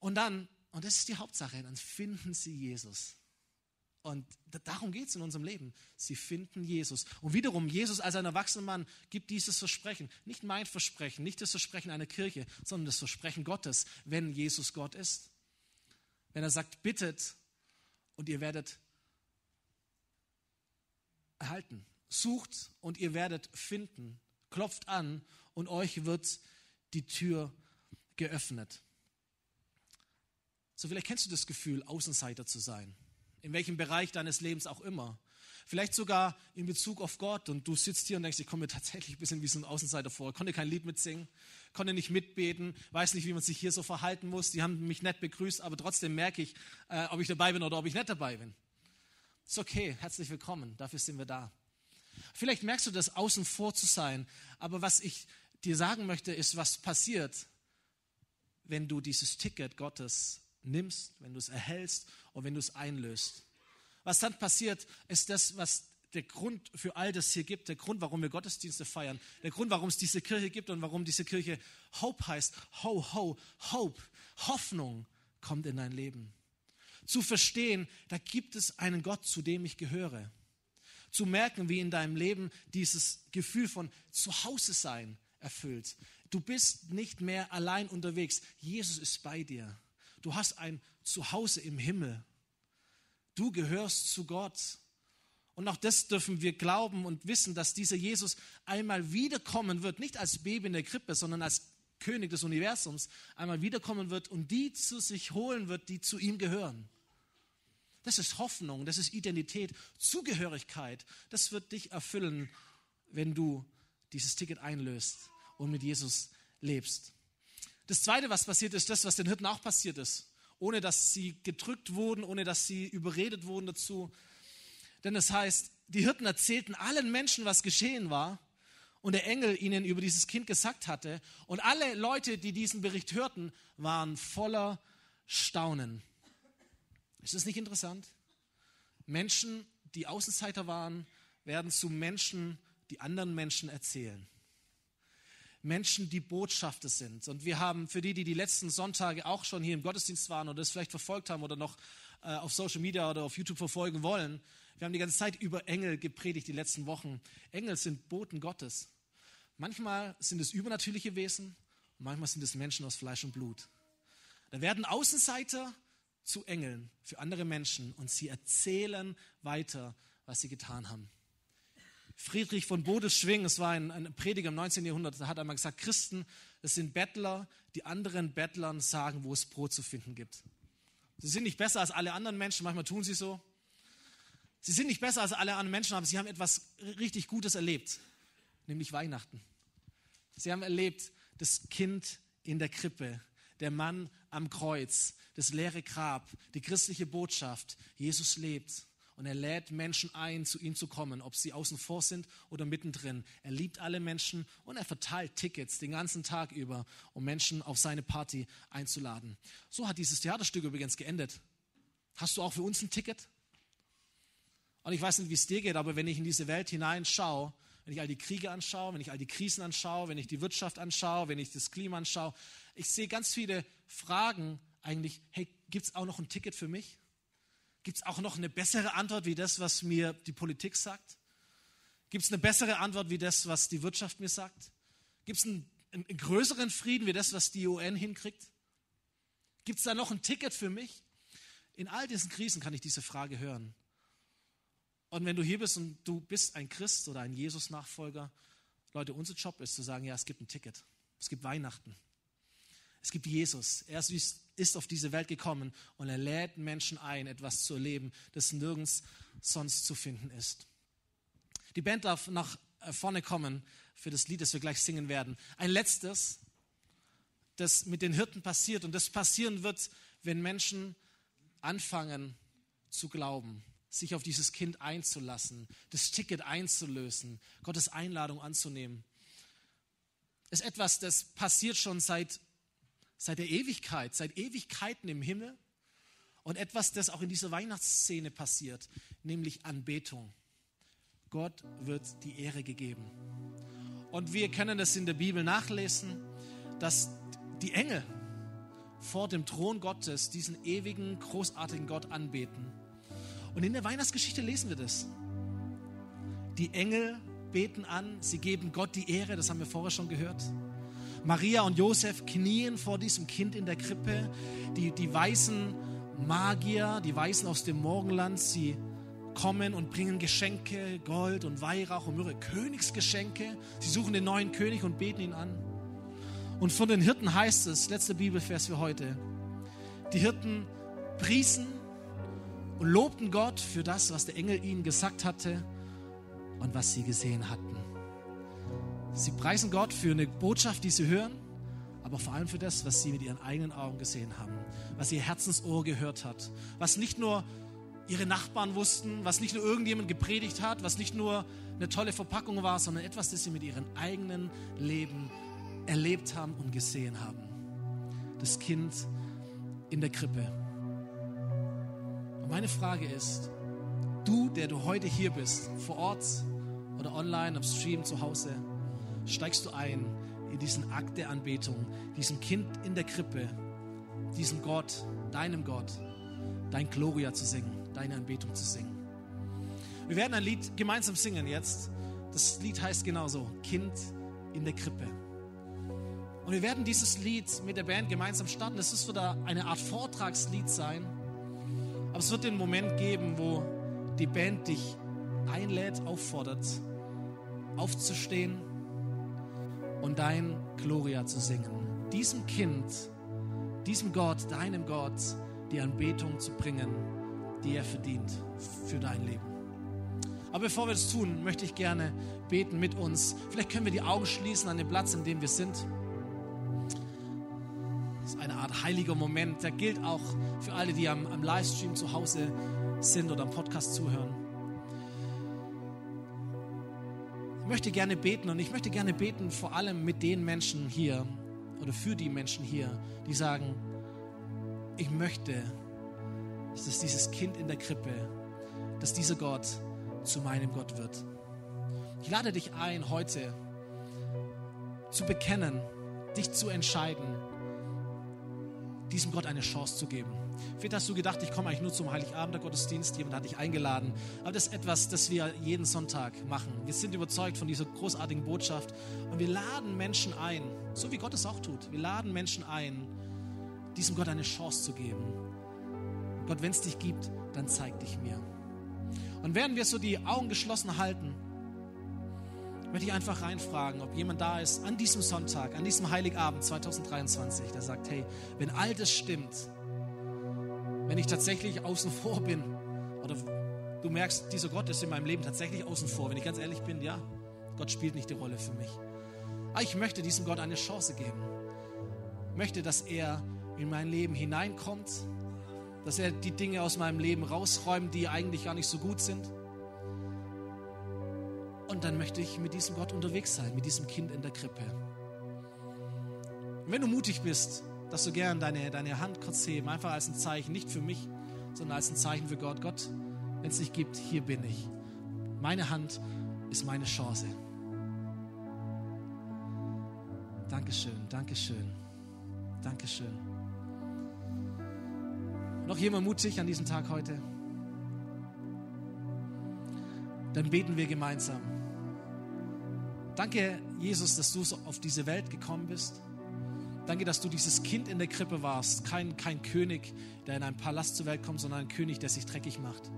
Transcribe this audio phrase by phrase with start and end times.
[0.00, 3.16] Und dann, und das ist die Hauptsache, dann finden sie Jesus.
[4.02, 4.26] Und
[4.64, 5.74] darum geht es in unserem Leben.
[5.94, 7.04] Sie finden Jesus.
[7.20, 10.10] Und wiederum, Jesus als ein erwachsener Mann gibt dieses Versprechen.
[10.24, 14.94] Nicht mein Versprechen, nicht das Versprechen einer Kirche, sondern das Versprechen Gottes, wenn Jesus Gott
[14.94, 15.30] ist.
[16.32, 17.34] Wenn er sagt, bittet
[18.16, 18.78] und ihr werdet
[21.38, 21.84] erhalten.
[22.08, 24.18] Sucht und ihr werdet finden.
[24.48, 26.40] Klopft an und euch wird
[26.94, 27.52] die Tür
[28.16, 28.80] geöffnet.
[30.74, 32.96] So vielleicht kennst du das Gefühl, Außenseiter zu sein
[33.42, 35.18] in welchem Bereich deines Lebens auch immer.
[35.66, 38.68] Vielleicht sogar in Bezug auf Gott und du sitzt hier und denkst, ich komme mir
[38.68, 40.32] tatsächlich ein bisschen wie so ein Außenseiter vor.
[40.32, 41.28] Konnte kein Lied mitsingen,
[41.72, 44.50] konnte nicht mitbeten, weiß nicht, wie man sich hier so verhalten muss.
[44.50, 46.54] Die haben mich nett begrüßt, aber trotzdem merke ich,
[46.88, 48.52] äh, ob ich dabei bin oder ob ich nicht dabei bin.
[49.46, 51.52] Ist okay, herzlich willkommen, dafür sind wir da.
[52.34, 54.26] Vielleicht merkst du das, außen vor zu sein,
[54.58, 55.26] aber was ich
[55.64, 57.46] dir sagen möchte, ist, was passiert,
[58.64, 63.44] wenn du dieses Ticket Gottes nimmst, wenn du es erhältst und wenn du es einlöst.
[64.04, 68.00] Was dann passiert, ist das, was der Grund für all das hier gibt, der Grund,
[68.00, 71.58] warum wir Gottesdienste feiern, der Grund, warum es diese Kirche gibt und warum diese Kirche
[72.00, 72.54] Hope heißt.
[72.82, 73.38] Ho, ho,
[73.72, 74.02] Hope,
[74.38, 75.06] Hoffnung
[75.40, 76.32] kommt in dein Leben.
[77.06, 80.30] Zu verstehen, da gibt es einen Gott, zu dem ich gehöre.
[81.10, 85.96] Zu merken, wie in deinem Leben dieses Gefühl von Zuhause sein erfüllt.
[86.30, 88.42] Du bist nicht mehr allein unterwegs.
[88.60, 89.76] Jesus ist bei dir.
[90.22, 92.24] Du hast ein Zuhause im Himmel.
[93.34, 94.78] du gehörst zu Gott.
[95.54, 100.16] Und auch das dürfen wir glauben und wissen, dass dieser Jesus einmal wiederkommen wird, nicht
[100.18, 104.72] als Baby in der Krippe, sondern als König des Universums, einmal wiederkommen wird und die
[104.72, 106.88] zu sich holen wird, die zu ihm gehören.
[108.02, 111.04] Das ist Hoffnung, das ist Identität, Zugehörigkeit.
[111.28, 112.48] Das wird dich erfüllen,
[113.12, 113.64] wenn du
[114.12, 116.30] dieses Ticket einlöst und mit Jesus
[116.62, 117.12] lebst.
[117.90, 120.30] Das Zweite, was passiert ist, das, was den Hirten auch passiert ist,
[120.60, 124.12] ohne dass sie gedrückt wurden, ohne dass sie überredet wurden dazu.
[125.02, 128.38] Denn es das heißt, die Hirten erzählten allen Menschen, was geschehen war
[129.00, 131.20] und der Engel ihnen über dieses Kind gesagt hatte.
[131.48, 134.80] Und alle Leute, die diesen Bericht hörten, waren voller
[135.26, 136.00] Staunen.
[137.22, 138.06] Ist das nicht interessant?
[139.06, 139.66] Menschen,
[139.96, 141.08] die Außenseiter waren,
[141.44, 142.56] werden zu Menschen,
[142.90, 144.28] die anderen Menschen erzählen.
[145.62, 147.28] Menschen, die Botschafter sind.
[147.28, 150.48] Und wir haben für die, die die letzten Sonntage auch schon hier im Gottesdienst waren
[150.48, 151.76] oder das vielleicht verfolgt haben oder noch
[152.22, 154.40] äh, auf Social Media oder auf YouTube verfolgen wollen,
[154.80, 157.20] wir haben die ganze Zeit über Engel gepredigt die letzten Wochen.
[157.52, 158.88] Engel sind Boten Gottes.
[159.58, 161.54] Manchmal sind es übernatürliche Wesen,
[161.98, 163.68] manchmal sind es Menschen aus Fleisch und Blut.
[164.50, 165.74] Da werden Außenseiter
[166.24, 171.10] zu Engeln für andere Menschen und sie erzählen weiter, was sie getan haben.
[172.22, 174.84] Friedrich von Bodeschwing, es war ein, ein Prediger im 19.
[174.84, 176.26] Jahrhundert, der hat einmal gesagt, Christen,
[176.60, 180.42] das sind Bettler, die anderen Bettlern sagen, wo es Brot zu finden gibt.
[181.16, 183.40] Sie sind nicht besser als alle anderen Menschen, manchmal tun sie so.
[184.60, 188.00] Sie sind nicht besser als alle anderen Menschen, aber sie haben etwas richtig Gutes erlebt,
[188.66, 189.40] nämlich Weihnachten.
[190.36, 193.18] Sie haben erlebt, das Kind in der Krippe,
[193.60, 198.84] der Mann am Kreuz, das leere Grab, die christliche Botschaft, Jesus lebt.
[199.20, 202.64] Und er lädt Menschen ein, zu ihm zu kommen, ob sie außen vor sind oder
[202.64, 203.22] mittendrin.
[203.42, 207.76] Er liebt alle Menschen und er verteilt Tickets den ganzen Tag über, um Menschen auf
[207.76, 209.36] seine Party einzuladen.
[209.68, 211.38] So hat dieses Theaterstück übrigens geendet.
[212.16, 213.28] Hast du auch für uns ein Ticket?
[214.84, 217.52] Und ich weiß nicht, wie es dir geht, aber wenn ich in diese Welt hineinschaue,
[217.84, 220.40] wenn ich all die Kriege anschaue, wenn ich all die Krisen anschaue, wenn ich die
[220.40, 222.32] Wirtschaft anschaue, wenn ich das Klima anschaue,
[222.74, 226.99] ich sehe ganz viele Fragen eigentlich, hey, gibt es auch noch ein Ticket für mich?
[227.82, 231.16] Gibt es auch noch eine bessere Antwort wie das, was mir die Politik sagt?
[232.10, 234.70] Gibt es eine bessere Antwort wie das, was die Wirtschaft mir sagt?
[235.24, 238.48] Gibt es einen, einen, größeren Frieden wie das, was die UN hinkriegt?
[239.64, 241.02] Gibt es da noch ein Ticket für mich?
[241.74, 243.74] In all diesen Krisen kann ich diese Frage hören.
[245.08, 248.30] Und wenn du hier bist und du bist ein Christ oder ein Jesus-Nachfolger,
[248.92, 250.84] Leute, unser Job ist zu sagen, ja, es gibt ein Ticket.
[251.18, 251.94] Es gibt Weihnachten.
[253.02, 253.82] Es gibt Jesus.
[253.82, 254.02] Er
[254.56, 259.02] ist auf diese Welt gekommen und er lädt Menschen ein, etwas zu erleben, das nirgends
[259.40, 260.66] sonst zu finden ist.
[261.76, 262.58] Die Band darf nach
[262.90, 263.62] vorne kommen
[263.94, 265.36] für das Lied, das wir gleich singen werden.
[265.56, 266.40] Ein letztes,
[267.56, 269.90] das mit den Hirten passiert und das passieren wird,
[270.22, 270.94] wenn Menschen
[271.60, 272.34] anfangen
[272.90, 279.04] zu glauben sich auf dieses Kind einzulassen, das Ticket einzulösen, Gottes Einladung anzunehmen.
[280.50, 282.40] Ist etwas, das passiert schon seit,
[283.20, 285.54] seit der Ewigkeit, seit Ewigkeiten im Himmel
[286.42, 288.88] und etwas, das auch in dieser Weihnachtsszene passiert,
[289.22, 290.32] nämlich Anbetung.
[291.28, 293.04] Gott wird die Ehre gegeben.
[294.10, 296.16] Und wir können das in der Bibel nachlesen,
[296.78, 297.10] dass
[297.60, 298.02] die Engel
[299.00, 302.72] vor dem Thron Gottes diesen ewigen, großartigen Gott anbeten.
[303.54, 305.06] Und in der Weihnachtsgeschichte lesen wir das.
[306.56, 307.18] Die Engel
[307.52, 310.42] beten an, sie geben Gott die Ehre, das haben wir vorher schon gehört.
[311.24, 314.30] Maria und Josef knien vor diesem Kind in der Krippe.
[314.76, 315.74] Die, die weißen
[316.26, 318.76] Magier, die Weißen aus dem Morgenland, sie
[319.34, 323.56] kommen und bringen Geschenke, Gold und Weihrauch und Myrrhe, Königsgeschenke.
[323.78, 325.56] Sie suchen den neuen König und beten ihn an.
[326.58, 329.16] Und von den Hirten heißt es, letzter Bibelvers für heute,
[330.12, 330.66] die Hirten
[331.18, 331.66] priesen
[332.78, 335.64] und lobten Gott für das, was der Engel ihnen gesagt hatte
[336.58, 337.69] und was sie gesehen hatten.
[339.20, 341.32] Sie preisen Gott für eine Botschaft, die sie hören,
[342.04, 344.54] aber vor allem für das, was sie mit ihren eigenen Augen gesehen haben,
[344.96, 347.44] was ihr Herzensohr gehört hat, was nicht nur
[348.08, 351.44] ihre Nachbarn wussten, was nicht nur irgendjemand gepredigt hat, was nicht nur
[351.76, 355.30] eine tolle Verpackung war, sondern etwas, das sie mit ihrem eigenen Leben
[355.84, 357.42] erlebt haben und gesehen haben.
[358.38, 358.94] Das Kind
[359.90, 360.50] in der Krippe.
[362.48, 363.50] Meine Frage ist,
[364.24, 366.24] du, der du heute hier bist, vor Ort
[366.98, 368.56] oder online, am Stream, zu Hause,
[369.26, 370.04] steigst du ein
[370.50, 373.48] in diesen Akt der Anbetung, diesem Kind in der Krippe,
[374.36, 375.92] diesem Gott, deinem Gott,
[376.70, 378.96] dein Gloria zu singen, deine Anbetung zu singen.
[380.08, 381.90] Wir werden ein Lied gemeinsam singen jetzt.
[382.32, 383.92] Das Lied heißt genauso, Kind
[384.52, 385.06] in der Krippe.
[386.46, 388.76] Und wir werden dieses Lied mit der Band gemeinsam starten.
[388.78, 391.06] Es wird eine Art Vortragslied sein
[392.10, 393.62] Aber es wird den Moment geben, wo
[394.18, 394.96] die Band dich
[395.50, 396.66] einlädt, auffordert,
[397.76, 398.60] aufzustehen
[400.02, 402.08] und dein Gloria zu singen.
[402.12, 402.84] Diesem Kind,
[403.86, 405.20] diesem Gott, deinem Gott,
[405.70, 406.88] die Anbetung zu bringen,
[407.62, 408.30] die er verdient
[408.86, 409.50] für dein Leben.
[410.52, 412.12] Aber bevor wir das tun, möchte ich gerne
[412.48, 413.36] beten mit uns.
[413.50, 415.86] Vielleicht können wir die Augen schließen an dem Platz, in dem wir sind.
[418.22, 419.62] Das ist eine Art heiliger Moment.
[419.62, 420.20] Der gilt auch
[420.60, 422.50] für alle, die am, am Livestream zu Hause
[423.00, 424.39] sind oder am Podcast zuhören.
[427.70, 431.24] Möchte gerne beten und ich möchte gerne beten vor allem mit den Menschen hier
[431.80, 432.90] oder für die Menschen hier,
[433.28, 433.76] die sagen,
[434.96, 435.54] ich möchte,
[436.72, 438.10] dass dieses Kind in der Krippe,
[438.98, 439.68] dass dieser Gott
[440.24, 441.24] zu meinem Gott wird.
[442.24, 443.54] Ich lade dich ein, heute
[445.12, 445.80] zu bekennen,
[446.36, 447.24] dich zu entscheiden,
[449.12, 450.39] diesem Gott eine Chance zu geben.
[450.78, 453.58] Vielleicht hast du gedacht, ich komme eigentlich nur zum Heiligabend der Gottesdienst, jemand hat dich
[453.58, 454.12] eingeladen.
[454.42, 456.72] Aber das ist etwas, das wir jeden Sonntag machen.
[456.84, 458.94] Wir sind überzeugt von dieser großartigen Botschaft
[459.30, 460.62] und wir laden Menschen ein,
[460.94, 461.90] so wie Gott es auch tut.
[461.90, 463.06] Wir laden Menschen ein,
[463.96, 465.24] diesem Gott eine Chance zu geben.
[466.46, 468.40] Gott, wenn es dich gibt, dann zeig dich mir.
[469.42, 471.34] Und während wir so die Augen geschlossen halten,
[472.92, 477.70] möchte ich einfach reinfragen, ob jemand da ist an diesem Sonntag, an diesem Heiligabend 2023,
[477.70, 478.24] der sagt, hey,
[478.58, 479.54] wenn all das stimmt,
[481.10, 482.62] wenn ich tatsächlich außen vor bin,
[483.24, 483.34] oder
[484.00, 486.82] du merkst, dieser Gott ist in meinem Leben tatsächlich außen vor, wenn ich ganz ehrlich
[486.82, 487.20] bin, ja,
[487.76, 488.90] Gott spielt nicht die Rolle für mich.
[489.72, 491.42] Aber ich möchte diesem Gott eine Chance geben.
[492.52, 493.42] Ich möchte, dass er
[493.76, 495.10] in mein Leben hineinkommt,
[496.04, 499.52] dass er die Dinge aus meinem Leben rausräumt, die eigentlich gar nicht so gut sind.
[501.88, 504.82] Und dann möchte ich mit diesem Gott unterwegs sein, mit diesem Kind in der Krippe.
[506.86, 510.28] Und wenn du mutig bist, dass du gern deine, deine Hand kurz heben, einfach als
[510.28, 511.28] ein Zeichen, nicht für mich,
[511.74, 512.80] sondern als ein Zeichen für Gott.
[512.82, 513.08] Gott,
[513.60, 514.88] wenn es dich gibt, hier bin ich.
[515.60, 516.20] Meine Hand
[516.70, 517.46] ist meine Chance.
[520.68, 521.90] Dankeschön, Dankeschön,
[522.82, 523.50] Dankeschön.
[525.86, 527.40] Noch jemand mutig an diesem Tag heute?
[530.52, 531.60] Dann beten wir gemeinsam.
[533.36, 536.22] Danke, Jesus, dass du auf diese Welt gekommen bist.
[537.06, 539.04] Danke, dass du dieses Kind in der Krippe warst.
[539.04, 540.12] Kein, kein König,
[540.46, 543.10] der in einem Palast zur Welt kommt, sondern ein König, der sich dreckig macht.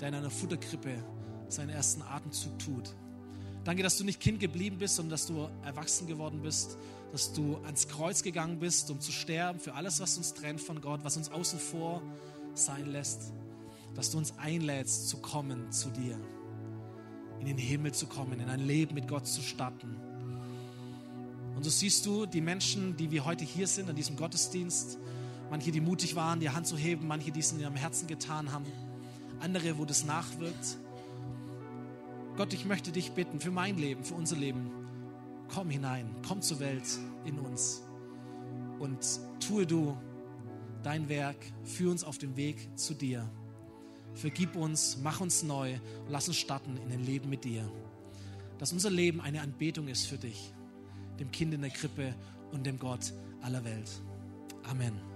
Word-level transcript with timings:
Der 0.00 0.08
in 0.08 0.14
einer 0.14 0.30
Futterkrippe 0.30 1.02
seinen 1.48 1.70
ersten 1.70 2.02
Atemzug 2.02 2.58
tut. 2.58 2.94
Danke, 3.64 3.82
dass 3.82 3.98
du 3.98 4.04
nicht 4.04 4.20
Kind 4.20 4.38
geblieben 4.38 4.78
bist, 4.78 4.96
sondern 4.96 5.10
dass 5.10 5.26
du 5.26 5.48
erwachsen 5.64 6.06
geworden 6.06 6.40
bist, 6.42 6.78
dass 7.12 7.32
du 7.32 7.56
ans 7.64 7.88
Kreuz 7.88 8.22
gegangen 8.22 8.58
bist, 8.58 8.90
um 8.90 9.00
zu 9.00 9.10
sterben 9.10 9.58
für 9.58 9.74
alles, 9.74 10.00
was 10.00 10.16
uns 10.16 10.34
trennt 10.34 10.60
von 10.60 10.80
Gott, 10.80 11.00
was 11.02 11.16
uns 11.16 11.30
außen 11.30 11.58
vor 11.58 12.02
sein 12.54 12.86
lässt, 12.86 13.32
dass 13.94 14.10
du 14.10 14.18
uns 14.18 14.38
einlädst 14.38 15.08
zu 15.08 15.18
kommen 15.18 15.72
zu 15.72 15.90
dir, 15.90 16.16
in 17.40 17.46
den 17.46 17.58
Himmel 17.58 17.92
zu 17.92 18.06
kommen, 18.06 18.38
in 18.38 18.48
ein 18.48 18.60
Leben 18.60 18.94
mit 18.94 19.08
Gott 19.08 19.26
zu 19.26 19.42
starten. 19.42 19.96
Und 21.56 21.64
so 21.64 21.70
siehst 21.70 22.04
du 22.06 22.26
die 22.26 22.42
Menschen, 22.42 22.96
die 22.96 23.10
wir 23.10 23.24
heute 23.24 23.44
hier 23.44 23.66
sind, 23.66 23.88
an 23.88 23.96
diesem 23.96 24.16
Gottesdienst, 24.16 24.98
manche, 25.50 25.72
die 25.72 25.80
mutig 25.80 26.14
waren, 26.14 26.38
die 26.38 26.50
Hand 26.50 26.66
zu 26.66 26.76
heben, 26.76 27.06
manche, 27.06 27.32
die 27.32 27.40
es 27.40 27.50
in 27.50 27.60
ihrem 27.60 27.76
Herzen 27.76 28.06
getan 28.06 28.52
haben, 28.52 28.66
andere, 29.40 29.78
wo 29.78 29.86
das 29.86 30.04
nachwirkt. 30.04 30.76
Gott, 32.36 32.52
ich 32.52 32.66
möchte 32.66 32.92
dich 32.92 33.12
bitten 33.12 33.40
für 33.40 33.50
mein 33.50 33.78
Leben, 33.78 34.04
für 34.04 34.14
unser 34.14 34.36
Leben. 34.36 34.70
Komm 35.48 35.70
hinein, 35.70 36.14
komm 36.28 36.42
zur 36.42 36.60
Welt 36.60 36.84
in 37.24 37.38
uns 37.38 37.82
und 38.78 38.98
tue 39.40 39.66
du 39.66 39.96
dein 40.82 41.08
Werk, 41.08 41.36
führ 41.64 41.90
uns 41.90 42.04
auf 42.04 42.18
dem 42.18 42.36
Weg 42.36 42.68
zu 42.76 42.94
dir. 42.94 43.28
Vergib 44.14 44.56
uns, 44.56 44.98
mach 45.02 45.20
uns 45.20 45.42
neu 45.42 45.78
lass 46.08 46.28
uns 46.28 46.36
starten 46.36 46.76
in 46.78 46.92
ein 46.92 47.04
Leben 47.04 47.28
mit 47.28 47.44
dir. 47.44 47.70
Dass 48.58 48.72
unser 48.72 48.90
Leben 48.90 49.20
eine 49.20 49.40
Anbetung 49.40 49.88
ist 49.88 50.06
für 50.06 50.18
dich, 50.18 50.52
dem 51.18 51.30
Kind 51.30 51.54
in 51.54 51.62
der 51.62 51.70
Krippe 51.70 52.14
und 52.52 52.64
dem 52.64 52.78
Gott 52.78 53.12
aller 53.42 53.64
Welt. 53.64 53.90
Amen. 54.64 55.15